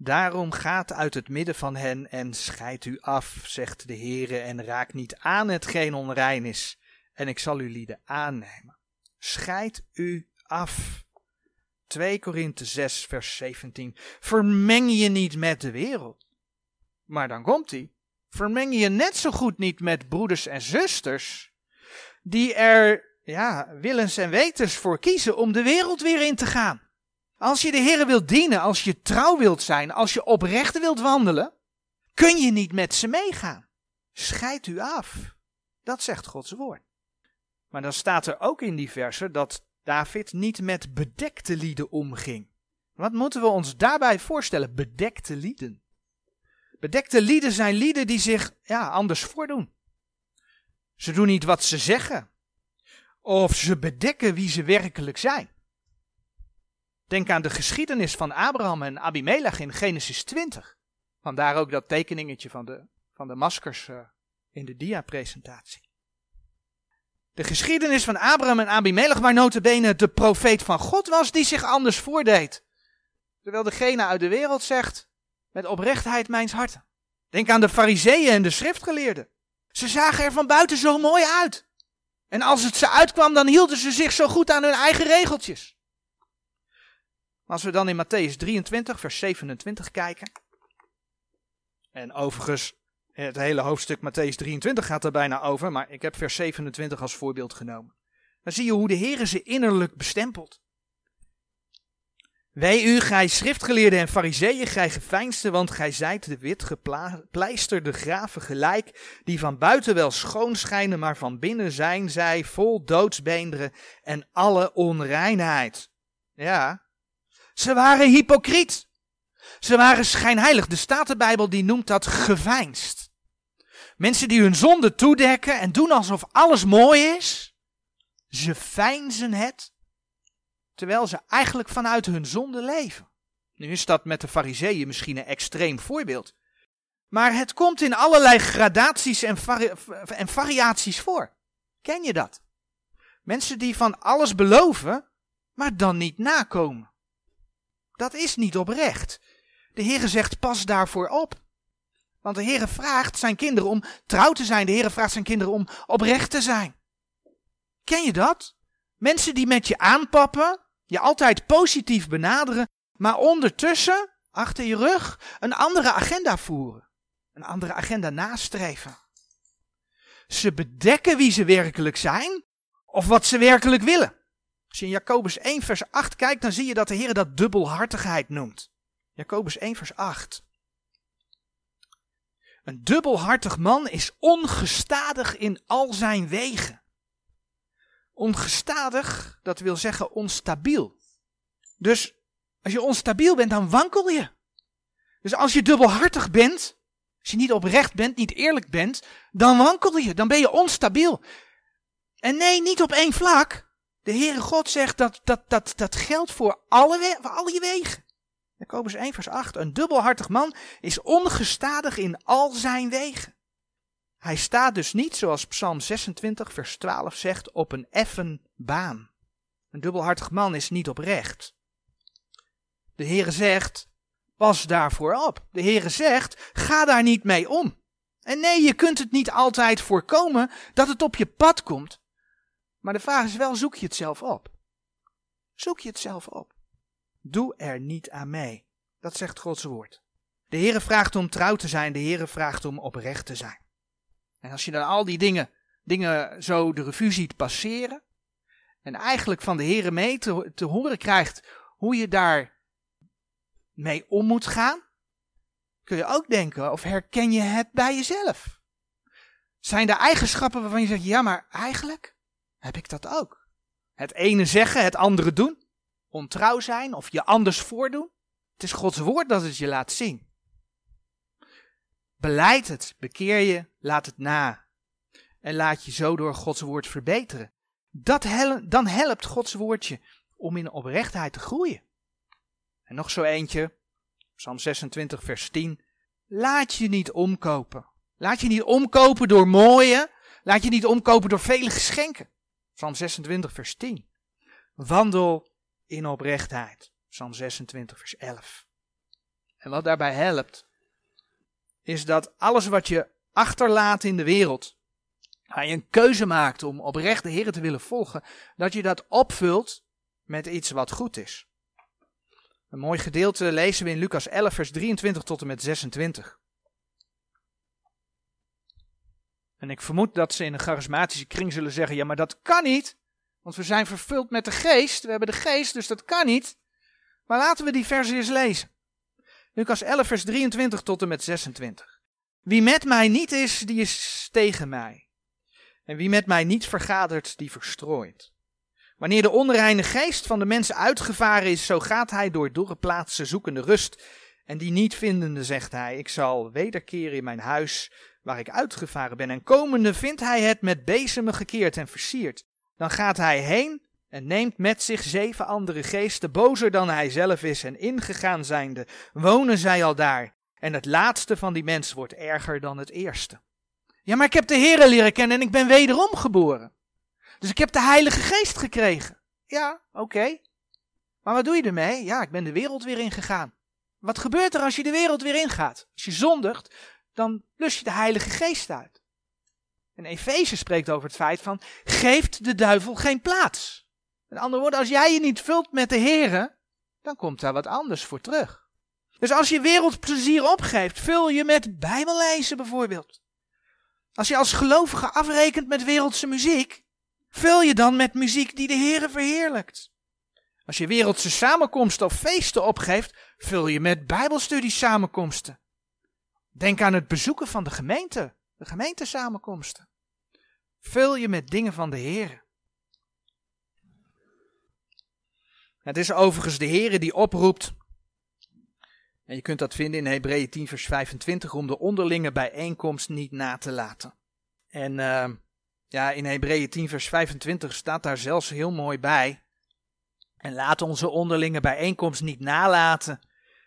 Daarom 0.03 0.51
gaat 0.51 0.93
uit 0.93 1.13
het 1.13 1.29
midden 1.29 1.55
van 1.55 1.75
hen 1.75 2.11
en 2.11 2.33
scheidt 2.33 2.85
u 2.85 2.97
af, 2.99 3.41
zegt 3.45 3.87
de 3.87 3.97
Heere, 3.97 4.37
en 4.37 4.63
raak 4.63 4.93
niet 4.93 5.15
aan 5.15 5.49
hetgeen 5.49 5.93
onrein 5.93 6.45
is, 6.45 6.79
en 7.13 7.27
ik 7.27 7.39
zal 7.39 7.59
u 7.59 7.71
lieden 7.71 7.99
aannemen. 8.05 8.77
Scheid 9.17 9.83
u 9.93 10.27
af. 10.43 11.03
2 11.87 12.19
Korinthe 12.19 12.65
6, 12.65 13.05
vers 13.05 13.37
17. 13.37 13.95
Vermeng 14.19 14.91
je 14.91 15.09
niet 15.09 15.37
met 15.37 15.61
de 15.61 15.71
wereld. 15.71 16.27
Maar 17.05 17.27
dan 17.27 17.43
komt 17.43 17.71
hij. 17.71 17.91
Vermeng 18.29 18.79
je 18.79 18.89
net 18.89 19.17
zo 19.17 19.31
goed 19.31 19.57
niet 19.57 19.79
met 19.79 20.09
broeders 20.09 20.47
en 20.47 20.61
zusters, 20.61 21.53
die 22.23 22.53
er, 22.53 23.03
ja, 23.23 23.67
willens 23.79 24.17
en 24.17 24.29
wetens 24.29 24.75
voor 24.75 24.99
kiezen 24.99 25.37
om 25.37 25.51
de 25.51 25.63
wereld 25.63 26.01
weer 26.01 26.25
in 26.25 26.35
te 26.35 26.45
gaan. 26.45 26.89
Als 27.41 27.61
je 27.61 27.71
de 27.71 27.77
Heer 27.77 28.07
wilt 28.07 28.27
dienen, 28.27 28.61
als 28.61 28.83
je 28.83 29.01
trouw 29.01 29.37
wilt 29.37 29.61
zijn, 29.61 29.91
als 29.91 30.13
je 30.13 30.23
oprecht 30.23 30.79
wilt 30.79 30.99
wandelen, 30.99 31.53
kun 32.13 32.37
je 32.37 32.51
niet 32.51 32.73
met 32.73 32.93
ze 32.93 33.07
meegaan. 33.07 33.67
Scheid 34.13 34.67
u 34.67 34.79
af. 34.79 35.35
Dat 35.83 36.01
zegt 36.03 36.25
Gods 36.25 36.51
woord. 36.51 36.81
Maar 37.69 37.81
dan 37.81 37.93
staat 37.93 38.27
er 38.27 38.39
ook 38.39 38.61
in 38.61 38.75
die 38.75 38.91
versen 38.91 39.31
dat 39.31 39.65
David 39.83 40.33
niet 40.33 40.61
met 40.61 40.93
bedekte 40.93 41.57
lieden 41.57 41.91
omging. 41.91 42.47
Wat 42.93 43.11
moeten 43.11 43.41
we 43.41 43.47
ons 43.47 43.77
daarbij 43.77 44.19
voorstellen? 44.19 44.75
Bedekte 44.75 45.35
lieden. 45.35 45.81
Bedekte 46.79 47.21
lieden 47.21 47.51
zijn 47.51 47.75
lieden 47.75 48.07
die 48.07 48.19
zich 48.19 48.53
ja, 48.63 48.89
anders 48.89 49.23
voordoen. 49.23 49.73
Ze 50.95 51.11
doen 51.11 51.27
niet 51.27 51.43
wat 51.43 51.63
ze 51.63 51.77
zeggen. 51.77 52.29
Of 53.21 53.55
ze 53.55 53.77
bedekken 53.77 54.33
wie 54.33 54.49
ze 54.49 54.63
werkelijk 54.63 55.17
zijn. 55.17 55.49
Denk 57.11 57.29
aan 57.29 57.41
de 57.41 57.49
geschiedenis 57.49 58.15
van 58.15 58.31
Abraham 58.31 58.83
en 58.83 58.99
Abimelech 58.99 59.59
in 59.59 59.73
Genesis 59.73 60.23
20. 60.23 60.77
Vandaar 61.21 61.55
ook 61.55 61.71
dat 61.71 61.87
tekeningetje 61.87 62.49
van 62.49 62.65
de, 62.65 62.87
van 63.13 63.27
de 63.27 63.35
maskers 63.35 63.87
uh, 63.87 63.99
in 64.51 64.65
de 64.65 64.75
dia-presentatie. 64.75 65.89
De 67.31 67.43
geschiedenis 67.43 68.03
van 68.03 68.17
Abraham 68.17 68.59
en 68.59 68.67
Abimelech, 68.67 69.19
waar 69.19 69.33
notabene 69.33 69.95
de 69.95 70.07
profeet 70.07 70.63
van 70.63 70.79
God 70.79 71.07
was 71.07 71.31
die 71.31 71.43
zich 71.43 71.63
anders 71.63 71.99
voordeed. 71.99 72.63
Terwijl 73.41 73.63
degene 73.63 74.05
uit 74.05 74.19
de 74.19 74.27
wereld 74.27 74.63
zegt, 74.63 75.09
met 75.49 75.65
oprechtheid 75.65 76.27
mijns 76.27 76.51
harten. 76.51 76.85
Denk 77.29 77.49
aan 77.49 77.61
de 77.61 77.69
fariseeën 77.69 78.31
en 78.31 78.41
de 78.41 78.49
schriftgeleerden. 78.49 79.29
Ze 79.67 79.87
zagen 79.87 80.23
er 80.23 80.31
van 80.31 80.47
buiten 80.47 80.77
zo 80.77 80.97
mooi 80.97 81.23
uit. 81.23 81.67
En 82.27 82.41
als 82.41 82.63
het 82.63 82.75
ze 82.75 82.89
uitkwam, 82.89 83.33
dan 83.33 83.47
hielden 83.47 83.77
ze 83.77 83.91
zich 83.91 84.11
zo 84.11 84.27
goed 84.27 84.51
aan 84.51 84.63
hun 84.63 84.73
eigen 84.73 85.05
regeltjes. 85.05 85.79
Als 87.51 87.63
we 87.63 87.71
dan 87.71 87.89
in 87.89 88.05
Matthäus 88.05 88.35
23, 88.37 88.99
vers 88.99 89.17
27 89.17 89.91
kijken. 89.91 90.31
En 91.91 92.13
overigens, 92.13 92.73
het 93.11 93.35
hele 93.35 93.61
hoofdstuk 93.61 93.97
Matthäus 93.97 94.35
23 94.35 94.85
gaat 94.85 95.03
er 95.03 95.11
bijna 95.11 95.41
over, 95.41 95.71
maar 95.71 95.89
ik 95.89 96.01
heb 96.01 96.15
vers 96.15 96.35
27 96.35 97.01
als 97.01 97.15
voorbeeld 97.15 97.53
genomen. 97.53 97.95
Dan 98.43 98.53
zie 98.53 98.65
je 98.65 98.71
hoe 98.71 98.87
de 98.87 98.93
Heer 98.93 99.25
ze 99.25 99.43
innerlijk 99.43 99.95
bestempelt. 99.95 100.61
Wee 102.51 102.83
u, 102.83 102.99
gij 102.99 103.27
schriftgeleerden 103.27 103.99
en 103.99 104.07
fariseeën, 104.07 104.67
gij 104.67 104.89
geveinsden, 104.89 105.51
want 105.51 105.71
gij 105.71 105.91
zijt 105.91 106.25
de 106.25 106.37
wit 106.37 106.63
gepleisterde 106.63 107.91
graven 107.91 108.41
gelijk, 108.41 109.19
die 109.23 109.39
van 109.39 109.57
buiten 109.57 109.95
wel 109.95 110.11
schoon 110.11 110.55
schijnen, 110.55 110.99
maar 110.99 111.17
van 111.17 111.39
binnen 111.39 111.71
zijn 111.71 112.09
zij 112.09 112.43
vol 112.43 112.85
doodsbeenderen 112.85 113.71
en 114.01 114.27
alle 114.31 114.73
onreinheid. 114.73 115.91
Ja, 116.33 116.89
ze 117.61 117.73
waren 117.73 118.09
hypocriet. 118.09 118.87
Ze 119.59 119.77
waren 119.77 120.05
schijnheilig. 120.05 120.67
De 120.67 120.75
Statenbijbel 120.75 121.49
die 121.49 121.63
noemt 121.63 121.87
dat 121.87 122.07
geveinst. 122.07 123.09
Mensen 123.95 124.27
die 124.27 124.41
hun 124.41 124.55
zonde 124.55 124.95
toedekken 124.95 125.59
en 125.59 125.71
doen 125.71 125.91
alsof 125.91 126.23
alles 126.31 126.65
mooi 126.65 127.01
is. 127.01 127.55
Ze 128.27 128.55
feinzen 128.55 129.33
het, 129.33 129.73
terwijl 130.73 131.07
ze 131.07 131.19
eigenlijk 131.27 131.69
vanuit 131.69 132.05
hun 132.05 132.25
zonde 132.25 132.61
leven. 132.61 133.09
Nu 133.55 133.71
is 133.71 133.85
dat 133.85 134.05
met 134.05 134.21
de 134.21 134.27
fariseeën 134.27 134.87
misschien 134.87 135.17
een 135.17 135.25
extreem 135.25 135.79
voorbeeld. 135.79 136.35
Maar 137.07 137.33
het 137.33 137.53
komt 137.53 137.81
in 137.81 137.93
allerlei 137.93 138.37
gradaties 138.37 139.23
en, 139.23 139.37
en 140.05 140.27
variaties 140.27 140.99
voor. 140.99 141.35
Ken 141.81 142.03
je 142.03 142.13
dat? 142.13 142.41
Mensen 143.21 143.59
die 143.59 143.75
van 143.75 143.99
alles 143.99 144.35
beloven, 144.35 145.11
maar 145.53 145.77
dan 145.77 145.97
niet 145.97 146.17
nakomen. 146.17 146.90
Dat 148.01 148.13
is 148.13 148.35
niet 148.35 148.57
oprecht. 148.57 149.19
De 149.73 149.83
Heere 149.83 150.07
zegt 150.07 150.39
pas 150.39 150.65
daarvoor 150.65 151.07
op. 151.07 151.41
Want 152.21 152.35
de 152.35 152.43
Heere 152.43 152.67
vraagt 152.67 153.19
zijn 153.19 153.35
kinderen 153.35 153.69
om 153.69 153.83
trouw 154.05 154.31
te 154.31 154.45
zijn. 154.45 154.65
De 154.65 154.71
Heere 154.71 154.89
vraagt 154.89 155.11
zijn 155.11 155.23
kinderen 155.23 155.53
om 155.53 155.67
oprecht 155.85 156.31
te 156.31 156.41
zijn. 156.41 156.75
Ken 157.83 158.03
je 158.03 158.13
dat? 158.13 158.55
Mensen 158.97 159.33
die 159.33 159.47
met 159.47 159.67
je 159.67 159.77
aanpappen, 159.77 160.59
je 160.85 160.99
altijd 160.99 161.45
positief 161.45 162.07
benaderen, 162.07 162.69
maar 162.91 163.17
ondertussen, 163.17 164.09
achter 164.31 164.63
je 164.63 164.75
rug, 164.75 165.19
een 165.39 165.53
andere 165.53 165.91
agenda 165.91 166.37
voeren. 166.37 166.89
Een 167.33 167.43
andere 167.43 167.73
agenda 167.73 168.09
nastreven. 168.09 168.97
Ze 170.27 170.53
bedekken 170.53 171.17
wie 171.17 171.31
ze 171.31 171.45
werkelijk 171.45 171.97
zijn, 171.97 172.43
of 172.85 173.07
wat 173.07 173.25
ze 173.25 173.37
werkelijk 173.37 173.81
willen. 173.81 174.20
Als 174.71 174.79
je 174.79 174.85
in 174.85 174.91
Jacobus 174.91 175.37
1 175.37 175.61
vers 175.61 175.91
8 175.91 176.15
kijkt, 176.15 176.41
dan 176.41 176.51
zie 176.51 176.65
je 176.65 176.73
dat 176.73 176.87
de 176.87 176.95
Heer 176.95 177.13
dat 177.13 177.37
dubbelhartigheid 177.37 178.29
noemt. 178.29 178.71
Jacobus 179.13 179.57
1 179.57 179.75
vers 179.75 179.95
8. 179.95 180.43
Een 182.63 182.83
dubbelhartig 182.83 183.57
man 183.57 183.87
is 183.87 184.11
ongestadig 184.19 185.37
in 185.37 185.61
al 185.65 185.93
zijn 185.93 186.27
wegen. 186.27 186.81
Ongestadig, 188.13 189.39
dat 189.43 189.59
wil 189.59 189.75
zeggen 189.75 190.11
onstabiel. 190.11 190.99
Dus 191.77 192.13
als 192.61 192.73
je 192.73 192.81
onstabiel 192.81 193.35
bent, 193.35 193.49
dan 193.49 193.69
wankel 193.69 194.07
je. 194.07 194.29
Dus 195.21 195.35
als 195.35 195.53
je 195.53 195.61
dubbelhartig 195.61 196.31
bent, 196.31 196.77
als 197.19 197.31
je 197.31 197.37
niet 197.37 197.51
oprecht 197.51 197.93
bent, 197.93 198.17
niet 198.17 198.33
eerlijk 198.33 198.69
bent, 198.69 199.01
dan 199.31 199.57
wankel 199.57 199.97
je, 199.97 200.13
dan 200.13 200.27
ben 200.27 200.39
je 200.39 200.51
onstabiel. 200.51 201.23
En 202.15 202.37
nee, 202.37 202.61
niet 202.61 202.81
op 202.81 202.91
één 202.91 203.13
vlak. 203.13 203.69
De 204.03 204.11
Heere 204.11 204.41
God 204.41 204.69
zegt 204.69 204.97
dat 204.97 205.21
dat, 205.23 205.43
dat, 205.47 205.73
dat 205.75 205.95
geldt 205.95 206.31
voor 206.31 206.61
alle, 206.67 207.17
voor 207.21 207.31
alle 207.31 207.53
je 207.53 207.59
wegen. 207.59 208.03
Jacobus 208.57 208.93
1 208.93 209.13
vers 209.13 209.27
8. 209.27 209.55
Een 209.55 209.73
dubbelhartig 209.73 210.29
man 210.29 210.55
is 210.79 211.01
ongestadig 211.01 211.97
in 211.97 212.23
al 212.23 212.51
zijn 212.51 212.89
wegen. 212.89 213.35
Hij 214.17 214.35
staat 214.35 214.75
dus 214.75 214.93
niet, 214.93 215.15
zoals 215.15 215.45
Psalm 215.45 215.79
26 215.79 216.53
vers 216.53 216.77
12 216.77 217.15
zegt, 217.15 217.51
op 217.51 217.71
een 217.71 217.87
effen 217.89 218.41
baan. 218.55 219.09
Een 219.71 219.81
dubbelhartig 219.81 220.31
man 220.31 220.55
is 220.55 220.69
niet 220.69 220.89
oprecht. 220.89 221.55
De 222.95 223.05
Heere 223.05 223.31
zegt, 223.31 223.89
pas 224.37 224.63
daarvoor 224.63 225.13
op. 225.13 225.45
De 225.51 225.61
Heere 225.61 225.89
zegt, 225.89 226.51
ga 226.53 226.85
daar 226.85 227.03
niet 227.03 227.23
mee 227.23 227.49
om. 227.49 227.79
En 228.21 228.39
nee, 228.39 228.61
je 228.61 228.73
kunt 228.73 228.97
het 228.97 229.11
niet 229.11 229.31
altijd 229.31 229.81
voorkomen 229.81 230.51
dat 230.73 230.87
het 230.87 231.01
op 231.01 231.15
je 231.15 231.25
pad 231.25 231.63
komt. 231.63 232.00
Maar 232.81 232.93
de 232.93 232.99
vraag 232.99 233.25
is 233.25 233.35
wel, 233.35 233.55
zoek 233.55 233.75
je 233.75 233.85
het 233.85 233.95
zelf 233.95 234.23
op? 234.23 234.51
Zoek 235.53 235.79
je 235.79 235.89
het 235.89 235.99
zelf 235.99 236.27
op? 236.27 236.55
Doe 237.21 237.55
er 237.55 237.79
niet 237.79 238.09
aan 238.09 238.29
mee. 238.29 238.67
Dat 238.99 239.17
zegt 239.17 239.39
Gods 239.39 239.63
woord. 239.63 240.03
De 240.47 240.57
Heere 240.57 240.81
vraagt 240.81 241.15
om 241.15 241.29
trouw 241.29 241.55
te 241.55 241.67
zijn, 241.67 241.93
de 241.93 241.99
Heere 241.99 242.27
vraagt 242.27 242.65
om 242.65 242.79
oprecht 242.79 243.25
te 243.25 243.35
zijn. 243.35 243.59
En 244.39 244.51
als 244.51 244.65
je 244.65 244.71
dan 244.71 244.87
al 244.87 245.05
die 245.05 245.17
dingen, 245.17 245.49
dingen 245.83 246.43
zo 246.43 246.73
de 246.73 246.83
revue 246.83 247.11
ziet 247.11 247.35
passeren, 247.35 248.03
en 248.81 248.95
eigenlijk 248.95 249.41
van 249.41 249.57
de 249.57 249.63
Heere 249.63 249.91
mee 249.91 250.17
te, 250.17 250.51
te 250.55 250.65
horen 250.65 250.97
krijgt 250.97 251.47
hoe 251.77 251.95
je 251.95 252.07
daar 252.07 252.59
mee 253.73 254.09
om 254.09 254.25
moet 254.25 254.47
gaan, 254.47 254.81
kun 255.83 255.97
je 255.97 256.05
ook 256.05 256.27
denken 256.27 256.71
of 256.71 256.83
herken 256.83 257.31
je 257.31 257.41
het 257.41 257.71
bij 257.71 257.95
jezelf? 257.95 258.59
Zijn 259.59 259.89
er 259.89 259.97
eigenschappen 259.97 260.61
waarvan 260.61 260.81
je 260.81 260.87
zegt, 260.87 261.03
ja 261.03 261.21
maar 261.21 261.47
eigenlijk, 261.49 262.15
heb 262.61 262.77
ik 262.77 262.89
dat 262.89 263.07
ook. 263.07 263.47
Het 263.93 264.13
ene 264.13 264.45
zeggen, 264.45 264.83
het 264.83 264.95
andere 264.95 265.33
doen. 265.33 265.63
Ontrouw 266.09 266.59
zijn 266.59 266.93
of 266.93 267.11
je 267.11 267.23
anders 267.23 267.59
voordoen. 267.61 268.09
Het 268.53 268.63
is 268.63 268.71
Gods 268.71 268.97
woord 268.97 269.29
dat 269.29 269.41
het 269.41 269.57
je 269.57 269.67
laat 269.67 269.91
zien. 269.91 270.27
Beleid 272.15 272.67
het, 272.67 272.95
bekeer 272.99 273.39
je, 273.39 273.65
laat 273.79 274.05
het 274.05 274.17
na. 274.17 274.65
En 275.39 275.55
laat 275.55 275.85
je 275.85 275.91
zo 275.91 276.15
door 276.15 276.35
Gods 276.35 276.61
woord 276.61 276.87
verbeteren. 276.87 277.51
Dat 277.89 278.23
hel 278.23 278.69
dan 278.69 278.87
helpt 278.87 279.25
Gods 279.25 279.53
woordje 279.53 279.99
om 280.35 280.57
in 280.57 280.71
oprechtheid 280.71 281.33
te 281.33 281.39
groeien. 281.39 281.83
En 282.83 282.95
nog 282.95 283.11
zo 283.11 283.23
eentje, 283.23 283.73
Psalm 284.35 284.59
26, 284.59 285.23
vers 285.23 285.49
10. 285.49 285.81
Laat 286.27 286.73
je 286.73 286.87
niet 286.87 287.11
omkopen. 287.11 287.85
Laat 288.17 288.41
je 288.41 288.47
niet 288.47 288.63
omkopen 288.63 289.27
door 289.27 289.47
mooie. 289.47 290.09
Laat 290.43 290.63
je 290.63 290.69
niet 290.69 290.85
omkopen 290.85 291.29
door 291.29 291.39
vele 291.39 291.69
geschenken. 291.69 292.29
Psalm 292.81 292.95
26, 292.95 293.51
vers 293.51 293.75
10. 293.75 294.07
Wandel 294.75 295.51
in 295.87 296.05
oprechtheid. 296.05 296.91
Psalm 297.09 297.33
26, 297.33 297.97
vers 297.97 298.15
11. 298.15 298.65
En 299.57 299.69
wat 299.69 299.83
daarbij 299.83 300.13
helpt, 300.13 300.65
is 301.83 302.05
dat 302.05 302.37
alles 302.37 302.67
wat 302.67 302.87
je 302.87 303.07
achterlaat 303.31 304.03
in 304.03 304.17
de 304.17 304.23
wereld, 304.23 304.77
waar 305.45 305.67
je 305.67 305.73
een 305.73 305.89
keuze 305.89 306.25
maakt 306.25 306.63
om 306.63 306.79
oprecht 306.79 307.23
de 307.23 307.29
Heer 307.29 307.51
te 307.51 307.61
willen 307.61 307.79
volgen, 307.79 308.23
dat 308.55 308.73
je 308.73 308.81
dat 308.81 309.05
opvult 309.07 309.83
met 310.23 310.45
iets 310.45 310.71
wat 310.71 310.91
goed 310.91 311.17
is. 311.17 311.47
Een 312.69 312.79
mooi 312.79 312.99
gedeelte 312.99 313.51
lezen 313.51 313.85
we 313.85 313.91
in 313.91 313.97
Lucas 313.97 314.27
11, 314.27 314.53
vers 314.53 314.71
23 314.71 315.23
tot 315.23 315.41
en 315.41 315.47
met 315.47 315.61
26. 315.61 316.39
En 319.61 319.69
ik 319.69 319.81
vermoed 319.81 320.15
dat 320.15 320.33
ze 320.33 320.45
in 320.45 320.53
een 320.53 320.59
charismatische 320.59 321.25
kring 321.25 321.53
zullen 321.53 321.71
zeggen: 321.71 321.95
ja, 321.95 322.05
maar 322.05 322.15
dat 322.15 322.41
kan 322.41 322.63
niet, 322.63 322.97
want 323.41 323.55
we 323.55 323.63
zijn 323.63 323.85
vervuld 323.85 324.29
met 324.29 324.45
de 324.45 324.51
geest. 324.51 325.03
We 325.03 325.09
hebben 325.09 325.27
de 325.27 325.33
geest, 325.33 325.73
dus 325.73 325.87
dat 325.87 326.05
kan 326.05 326.25
niet. 326.25 326.57
Maar 327.25 327.37
laten 327.37 327.65
we 327.65 327.71
die 327.71 327.85
versen 327.85 328.15
eens 328.15 328.29
lezen. 328.29 328.71
Lucas 329.53 329.81
11, 329.81 330.07
vers 330.07 330.23
23 330.23 330.81
tot 330.81 331.01
en 331.01 331.07
met 331.07 331.23
26. 331.23 332.01
Wie 332.41 332.61
met 332.61 332.85
mij 332.85 333.07
niet 333.07 333.31
is, 333.31 333.59
die 333.59 333.81
is 333.81 334.27
tegen 334.31 334.69
mij. 334.69 335.07
En 335.85 335.97
wie 335.97 336.09
met 336.09 336.25
mij 336.25 336.43
niet 336.43 336.65
vergadert, 336.65 337.37
die 337.37 337.51
verstrooit. 337.51 338.33
Wanneer 338.97 339.21
de 339.21 339.29
onreine 339.29 339.83
geest 339.83 340.27
van 340.27 340.39
de 340.39 340.45
mensen 340.45 340.75
uitgevaren 340.75 341.51
is, 341.51 341.65
zo 341.65 341.79
gaat 341.79 342.11
hij 342.11 342.29
door 342.29 342.51
dorre 342.51 342.75
plaatsen 342.75 343.27
zoekende 343.27 343.61
rust. 343.61 344.03
En 344.45 344.57
die 344.57 344.71
niet 344.71 344.95
vindende, 344.95 345.43
zegt 345.43 345.71
hij, 345.71 345.97
ik 345.97 346.09
zal 346.09 346.51
wederkeren 346.51 347.17
in 347.17 347.23
mijn 347.23 347.39
huis 347.39 347.91
waar 348.21 348.39
ik 348.39 348.49
uitgevaren 348.49 349.17
ben. 349.17 349.29
En 349.29 349.43
komende 349.43 349.93
vindt 349.93 350.21
hij 350.21 350.41
het 350.41 350.61
met 350.61 350.85
bezemen 350.85 351.33
gekeerd 351.33 351.77
en 351.77 351.87
versierd. 351.87 352.45
Dan 352.77 352.89
gaat 352.89 353.17
hij 353.17 353.39
heen 353.39 353.81
en 354.09 354.27
neemt 354.27 354.57
met 354.57 354.83
zich 354.83 355.01
zeven 355.03 355.47
andere 355.47 355.83
geesten, 355.83 356.31
bozer 356.31 356.71
dan 356.71 356.89
hij 356.89 357.09
zelf 357.09 357.43
is, 357.43 357.63
en 357.63 357.79
ingegaan 357.79 358.45
zijnde, 358.45 358.87
wonen 359.13 359.57
zij 359.57 359.83
al 359.83 359.95
daar. 359.95 360.35
En 360.55 360.73
het 360.73 360.85
laatste 360.85 361.37
van 361.37 361.53
die 361.53 361.63
mens 361.63 361.93
wordt 361.93 362.13
erger 362.13 362.59
dan 362.59 362.77
het 362.77 362.89
eerste. 362.89 363.41
Ja, 364.03 364.15
maar 364.15 364.25
ik 364.25 364.33
heb 364.33 364.47
de 364.47 364.57
Heere 364.57 364.89
leren 364.89 365.11
kennen 365.11 365.39
en 365.39 365.45
ik 365.45 365.51
ben 365.51 365.67
wederom 365.67 366.15
geboren. 366.15 366.73
Dus 367.39 367.49
ik 367.49 367.57
heb 367.57 367.71
de 367.71 367.81
Heilige 367.81 368.19
Geest 368.19 368.57
gekregen. 368.57 369.21
Ja, 369.45 369.81
oké. 369.91 370.37
Maar 371.21 371.33
wat 371.33 371.45
doe 371.45 371.55
je 371.55 371.63
ermee? 371.63 372.03
Ja, 372.03 372.21
ik 372.21 372.31
ben 372.31 372.43
de 372.43 372.51
wereld 372.51 372.83
weer 372.83 372.99
ingegaan. 372.99 373.53
Wat 373.99 374.19
gebeurt 374.19 374.55
er 374.55 374.61
als 374.61 374.75
je 374.75 374.83
de 374.83 374.91
wereld 374.91 375.21
weer 375.21 375.35
ingaat? 375.35 375.87
Als 375.93 376.03
je 376.03 376.11
zondigt, 376.11 376.75
dan 377.21 377.43
lus 377.55 377.77
je 377.77 377.83
de 377.83 377.91
Heilige 377.91 378.29
Geest 378.29 378.69
uit. 378.69 379.01
En 379.95 380.05
Efeze 380.05 380.57
spreekt 380.57 380.89
over 380.89 381.07
het 381.07 381.15
feit 381.17 381.41
van, 381.41 381.61
geeft 381.83 382.43
de 382.43 382.55
duivel 382.55 382.95
geen 382.95 383.21
plaats. 383.21 383.89
Met 384.27 384.39
andere 384.39 384.61
woorden, 384.61 384.79
als 384.79 384.89
jij 384.89 385.13
je 385.13 385.19
niet 385.19 385.41
vult 385.41 385.71
met 385.71 385.89
de 385.89 385.99
Here, 385.99 386.57
dan 387.01 387.15
komt 387.15 387.39
daar 387.39 387.53
wat 387.53 387.67
anders 387.67 388.03
voor 388.03 388.21
terug. 388.21 388.69
Dus 389.19 389.31
als 389.31 389.49
je 389.49 389.61
wereldplezier 389.61 390.43
opgeeft, 390.43 390.99
vul 390.99 391.29
je 391.29 391.43
met 391.43 391.79
bijbellezen 391.79 392.57
bijvoorbeeld. 392.57 393.21
Als 394.13 394.27
je 394.27 394.37
als 394.37 394.53
gelovige 394.53 395.11
afrekent 395.11 395.67
met 395.67 395.83
wereldse 395.83 396.27
muziek, 396.27 396.83
vul 397.29 397.61
je 397.61 397.73
dan 397.73 397.95
met 397.95 398.13
muziek 398.13 398.55
die 398.55 398.67
de 398.67 398.75
Here 398.77 399.09
verheerlijkt. 399.09 399.91
Als 400.65 400.77
je 400.77 400.87
wereldse 400.87 401.31
samenkomsten 401.31 402.05
of 402.05 402.13
feesten 402.13 402.65
opgeeft, 402.65 403.15
vul 403.37 403.67
je 403.67 403.79
met 403.79 404.07
bijbelstudies 404.07 404.77
samenkomsten. 404.77 405.60
Denk 406.51 406.81
aan 406.81 406.93
het 406.93 407.07
bezoeken 407.07 407.47
van 407.47 407.63
de 407.63 407.69
gemeente, 407.69 408.35
de 408.55 408.65
gemeentesamenkomsten. 408.65 409.89
Vul 410.79 411.15
je 411.15 411.27
met 411.27 411.47
dingen 411.47 411.73
van 411.73 411.89
de 411.89 411.97
Heer. 411.97 412.43
Het 415.77 415.97
is 415.97 416.11
overigens 416.11 416.57
de 416.57 416.65
Heer 416.65 416.99
die 416.99 417.13
oproept. 417.13 417.73
En 419.25 419.35
je 419.35 419.41
kunt 419.41 419.59
dat 419.59 419.73
vinden 419.73 419.99
in 419.99 420.05
Hebreeën 420.05 420.49
10 420.49 420.67
vers 420.67 420.85
25 420.85 421.53
om 421.53 421.67
de 421.67 421.79
onderlinge 421.79 422.31
bijeenkomst 422.31 423.09
niet 423.09 423.31
na 423.31 423.57
te 423.57 423.71
laten. 423.71 424.13
En 424.67 424.97
uh, 424.97 425.29
ja, 425.87 426.11
in 426.11 426.25
Hebreeën 426.25 426.69
10 426.69 426.89
vers 426.89 427.09
25 427.09 427.73
staat 427.73 428.03
daar 428.03 428.17
zelfs 428.17 428.49
heel 428.49 428.71
mooi 428.71 428.99
bij. 428.99 429.43
En 430.37 430.53
laat 430.53 430.81
onze 430.81 431.09
onderlinge 431.09 431.59
bijeenkomst 431.59 432.21
niet 432.21 432.39
nalaten, 432.39 433.19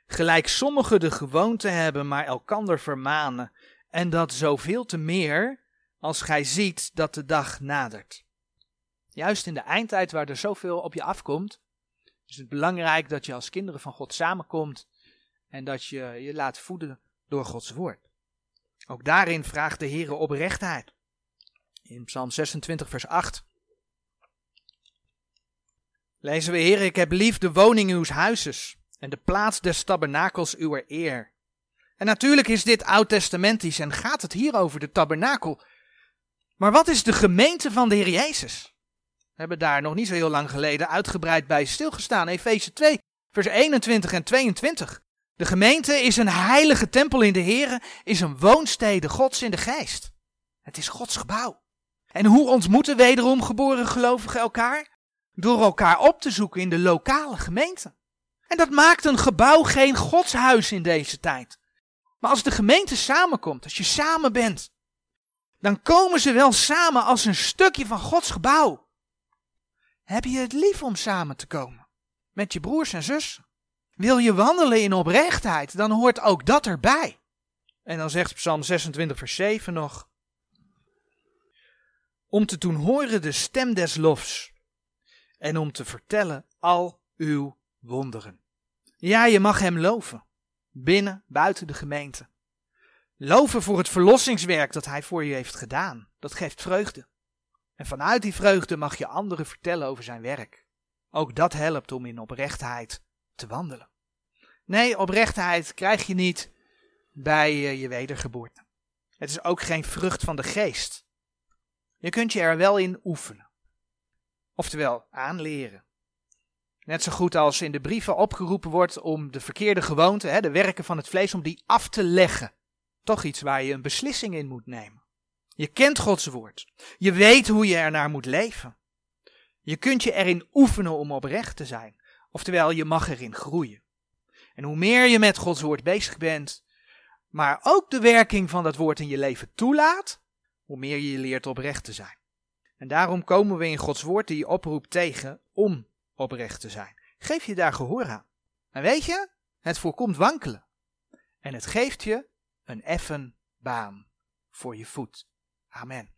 gelijk 0.06 0.48
sommigen 0.48 1.00
de 1.00 1.10
gewoonte 1.10 1.68
hebben, 1.68 2.08
maar 2.08 2.24
elkander 2.24 2.80
vermanen. 2.80 3.52
En 3.90 4.10
dat 4.10 4.32
zoveel 4.32 4.84
te 4.84 4.96
meer 4.96 5.64
als 5.98 6.20
gij 6.20 6.44
ziet 6.44 6.90
dat 6.94 7.14
de 7.14 7.24
dag 7.24 7.60
nadert. 7.60 8.24
Juist 9.08 9.46
in 9.46 9.54
de 9.54 9.60
eindtijd 9.60 10.12
waar 10.12 10.28
er 10.28 10.36
zoveel 10.36 10.80
op 10.80 10.94
je 10.94 11.02
afkomt, 11.02 11.60
is 12.26 12.36
het 12.36 12.48
belangrijk 12.48 13.08
dat 13.08 13.26
je 13.26 13.34
als 13.34 13.50
kinderen 13.50 13.80
van 13.80 13.92
God 13.92 14.14
samenkomt 14.14 14.88
en 15.48 15.64
dat 15.64 15.84
je 15.84 16.04
je 16.04 16.34
laat 16.34 16.58
voeden 16.58 17.00
door 17.28 17.44
Gods 17.44 17.70
woord. 17.70 18.08
Ook 18.86 19.04
daarin 19.04 19.44
vraagt 19.44 19.80
de 19.80 19.86
Heer 19.86 20.12
oprechtheid. 20.12 20.92
In 21.82 22.04
Psalm 22.04 22.30
26, 22.30 22.88
vers 22.88 23.06
8 23.06 23.44
lezen 26.18 26.52
we: 26.52 26.58
Heer, 26.58 26.80
ik 26.80 26.96
heb 26.96 27.12
lief 27.12 27.38
de 27.38 27.52
woning 27.52 27.90
uws 27.90 28.08
huizes 28.08 28.76
en 29.04 29.10
de 29.10 29.16
plaats 29.16 29.60
des 29.60 29.82
tabernakels 29.82 30.56
uw 30.56 30.82
eer. 30.86 31.32
En 31.96 32.06
natuurlijk 32.06 32.48
is 32.48 32.64
dit 32.64 32.84
oud-testamentisch 32.84 33.78
en 33.78 33.92
gaat 33.92 34.22
het 34.22 34.32
hier 34.32 34.54
over 34.54 34.80
de 34.80 34.90
tabernakel. 34.92 35.62
Maar 36.56 36.72
wat 36.72 36.88
is 36.88 37.02
de 37.02 37.12
gemeente 37.12 37.70
van 37.70 37.88
de 37.88 37.94
Heer 37.94 38.08
Jezus? 38.08 38.74
We 39.08 39.40
hebben 39.40 39.58
daar 39.58 39.82
nog 39.82 39.94
niet 39.94 40.06
zo 40.06 40.14
heel 40.14 40.28
lang 40.28 40.50
geleden 40.50 40.88
uitgebreid 40.88 41.46
bij 41.46 41.64
stilgestaan. 41.64 42.28
Efeze 42.28 42.72
2, 42.72 42.98
vers 43.30 43.46
21 43.46 44.12
en 44.12 44.22
22. 44.22 45.02
De 45.34 45.44
gemeente 45.44 45.94
is 45.94 46.16
een 46.16 46.28
heilige 46.28 46.88
tempel 46.88 47.20
in 47.20 47.32
de 47.32 47.40
Heer, 47.40 47.82
is 48.04 48.20
een 48.20 48.38
woonstede 48.38 49.08
Gods 49.08 49.42
in 49.42 49.50
de 49.50 49.56
geest. 49.56 50.12
Het 50.62 50.76
is 50.76 50.88
Gods 50.88 51.16
gebouw. 51.16 51.62
En 52.06 52.26
hoe 52.26 52.48
ontmoeten 52.48 52.96
wederom 52.96 53.42
geboren 53.42 53.86
gelovigen 53.86 54.40
elkaar? 54.40 54.98
Door 55.32 55.62
elkaar 55.62 55.98
op 55.98 56.20
te 56.20 56.30
zoeken 56.30 56.60
in 56.60 56.68
de 56.68 56.78
lokale 56.78 57.36
gemeente. 57.36 57.94
En 58.54 58.60
dat 58.60 58.70
maakt 58.70 59.04
een 59.04 59.18
gebouw 59.18 59.62
geen 59.62 59.96
godshuis 59.96 60.72
in 60.72 60.82
deze 60.82 61.20
tijd. 61.20 61.58
Maar 62.18 62.30
als 62.30 62.42
de 62.42 62.50
gemeente 62.50 62.96
samenkomt, 62.96 63.64
als 63.64 63.76
je 63.76 63.82
samen 63.82 64.32
bent, 64.32 64.70
dan 65.58 65.82
komen 65.82 66.20
ze 66.20 66.32
wel 66.32 66.52
samen 66.52 67.04
als 67.04 67.24
een 67.24 67.34
stukje 67.34 67.86
van 67.86 67.98
Gods 67.98 68.30
gebouw. 68.30 68.88
Heb 70.02 70.24
je 70.24 70.38
het 70.38 70.52
lief 70.52 70.82
om 70.82 70.94
samen 70.94 71.36
te 71.36 71.46
komen 71.46 71.86
met 72.32 72.52
je 72.52 72.60
broers 72.60 72.92
en 72.92 73.02
zussen? 73.02 73.46
Wil 73.94 74.18
je 74.18 74.34
wandelen 74.34 74.82
in 74.82 74.92
oprechtheid, 74.92 75.76
dan 75.76 75.90
hoort 75.90 76.20
ook 76.20 76.46
dat 76.46 76.66
erbij. 76.66 77.20
En 77.82 77.98
dan 77.98 78.10
zegt 78.10 78.34
Psalm 78.34 78.62
26, 78.62 79.18
vers 79.18 79.34
7 79.34 79.72
nog: 79.72 80.08
Om 82.28 82.46
te 82.46 82.58
doen 82.58 82.74
horen 82.74 83.22
de 83.22 83.32
stem 83.32 83.74
des 83.74 83.96
lofs 83.96 84.52
en 85.38 85.56
om 85.56 85.72
te 85.72 85.84
vertellen 85.84 86.46
al 86.58 87.00
uw 87.16 87.58
wonderen. 87.78 88.43
Ja, 89.04 89.26
je 89.26 89.40
mag 89.40 89.58
hem 89.58 89.78
loven. 89.78 90.24
Binnen, 90.70 91.24
buiten 91.26 91.66
de 91.66 91.74
gemeente. 91.74 92.28
Loven 93.16 93.62
voor 93.62 93.78
het 93.78 93.88
verlossingswerk 93.88 94.72
dat 94.72 94.84
hij 94.84 95.02
voor 95.02 95.24
je 95.24 95.34
heeft 95.34 95.54
gedaan. 95.54 96.08
Dat 96.18 96.34
geeft 96.34 96.62
vreugde. 96.62 97.08
En 97.74 97.86
vanuit 97.86 98.22
die 98.22 98.34
vreugde 98.34 98.76
mag 98.76 98.96
je 98.96 99.06
anderen 99.06 99.46
vertellen 99.46 99.86
over 99.86 100.04
zijn 100.04 100.22
werk. 100.22 100.66
Ook 101.10 101.34
dat 101.34 101.52
helpt 101.52 101.92
om 101.92 102.06
in 102.06 102.18
oprechtheid 102.18 103.02
te 103.34 103.46
wandelen. 103.46 103.90
Nee, 104.64 104.98
oprechtheid 104.98 105.74
krijg 105.74 106.06
je 106.06 106.14
niet 106.14 106.52
bij 107.12 107.50
eh, 107.50 107.80
je 107.80 107.88
wedergeboorte. 107.88 108.64
Het 109.16 109.30
is 109.30 109.44
ook 109.44 109.60
geen 109.60 109.84
vrucht 109.84 110.22
van 110.22 110.36
de 110.36 110.42
geest. 110.42 111.06
Je 111.96 112.10
kunt 112.10 112.32
je 112.32 112.40
er 112.40 112.56
wel 112.56 112.78
in 112.78 113.00
oefenen. 113.04 113.50
Oftewel, 114.54 115.06
aanleren. 115.10 115.84
Net 116.84 117.02
zo 117.02 117.12
goed 117.12 117.34
als 117.34 117.62
in 117.62 117.72
de 117.72 117.80
brieven 117.80 118.16
opgeroepen 118.16 118.70
wordt 118.70 119.00
om 119.00 119.32
de 119.32 119.40
verkeerde 119.40 119.82
gewoonte, 119.82 120.28
hè, 120.28 120.40
de 120.40 120.50
werken 120.50 120.84
van 120.84 120.96
het 120.96 121.08
vlees, 121.08 121.34
om 121.34 121.42
die 121.42 121.62
af 121.66 121.88
te 121.88 122.02
leggen. 122.02 122.52
Toch 123.02 123.24
iets 123.24 123.40
waar 123.40 123.62
je 123.62 123.72
een 123.72 123.82
beslissing 123.82 124.34
in 124.34 124.46
moet 124.46 124.66
nemen. 124.66 125.02
Je 125.48 125.66
kent 125.66 125.98
Gods 125.98 126.26
woord. 126.26 126.72
Je 126.98 127.12
weet 127.12 127.48
hoe 127.48 127.66
je 127.66 127.76
ernaar 127.76 128.10
moet 128.10 128.26
leven. 128.26 128.76
Je 129.60 129.76
kunt 129.76 130.02
je 130.02 130.12
erin 130.12 130.46
oefenen 130.52 130.92
om 130.92 131.12
oprecht 131.12 131.56
te 131.56 131.66
zijn. 131.66 131.96
Oftewel, 132.30 132.70
je 132.70 132.84
mag 132.84 133.08
erin 133.08 133.34
groeien. 133.34 133.82
En 134.54 134.64
hoe 134.64 134.76
meer 134.76 135.06
je 135.06 135.18
met 135.18 135.38
Gods 135.38 135.60
woord 135.60 135.82
bezig 135.82 136.16
bent, 136.16 136.64
maar 137.28 137.60
ook 137.62 137.90
de 137.90 138.00
werking 138.00 138.50
van 138.50 138.62
dat 138.62 138.76
woord 138.76 139.00
in 139.00 139.08
je 139.08 139.18
leven 139.18 139.50
toelaat, 139.54 140.22
hoe 140.64 140.78
meer 140.78 140.96
je 140.96 141.18
leert 141.18 141.46
oprecht 141.46 141.84
te 141.84 141.92
zijn. 141.92 142.18
En 142.76 142.88
daarom 142.88 143.24
komen 143.24 143.58
we 143.58 143.68
in 143.68 143.76
Gods 143.76 144.02
woord 144.02 144.26
die 144.26 144.48
oproept 144.48 144.90
tegen 144.90 145.40
om 145.52 145.86
oprecht 146.14 146.60
te 146.60 146.70
zijn. 146.70 147.00
Geef 147.18 147.44
je 147.44 147.54
daar 147.54 147.72
gehoor 147.72 148.04
aan. 148.04 148.26
En 148.70 148.82
weet 148.82 149.04
je, 149.04 149.28
het 149.60 149.78
voorkomt 149.78 150.16
wankelen. 150.16 150.66
En 151.40 151.54
het 151.54 151.66
geeft 151.66 152.02
je 152.02 152.28
een 152.64 152.82
effen 152.82 153.36
baan 153.56 154.06
voor 154.50 154.76
je 154.76 154.86
voet. 154.86 155.28
Amen. 155.68 156.13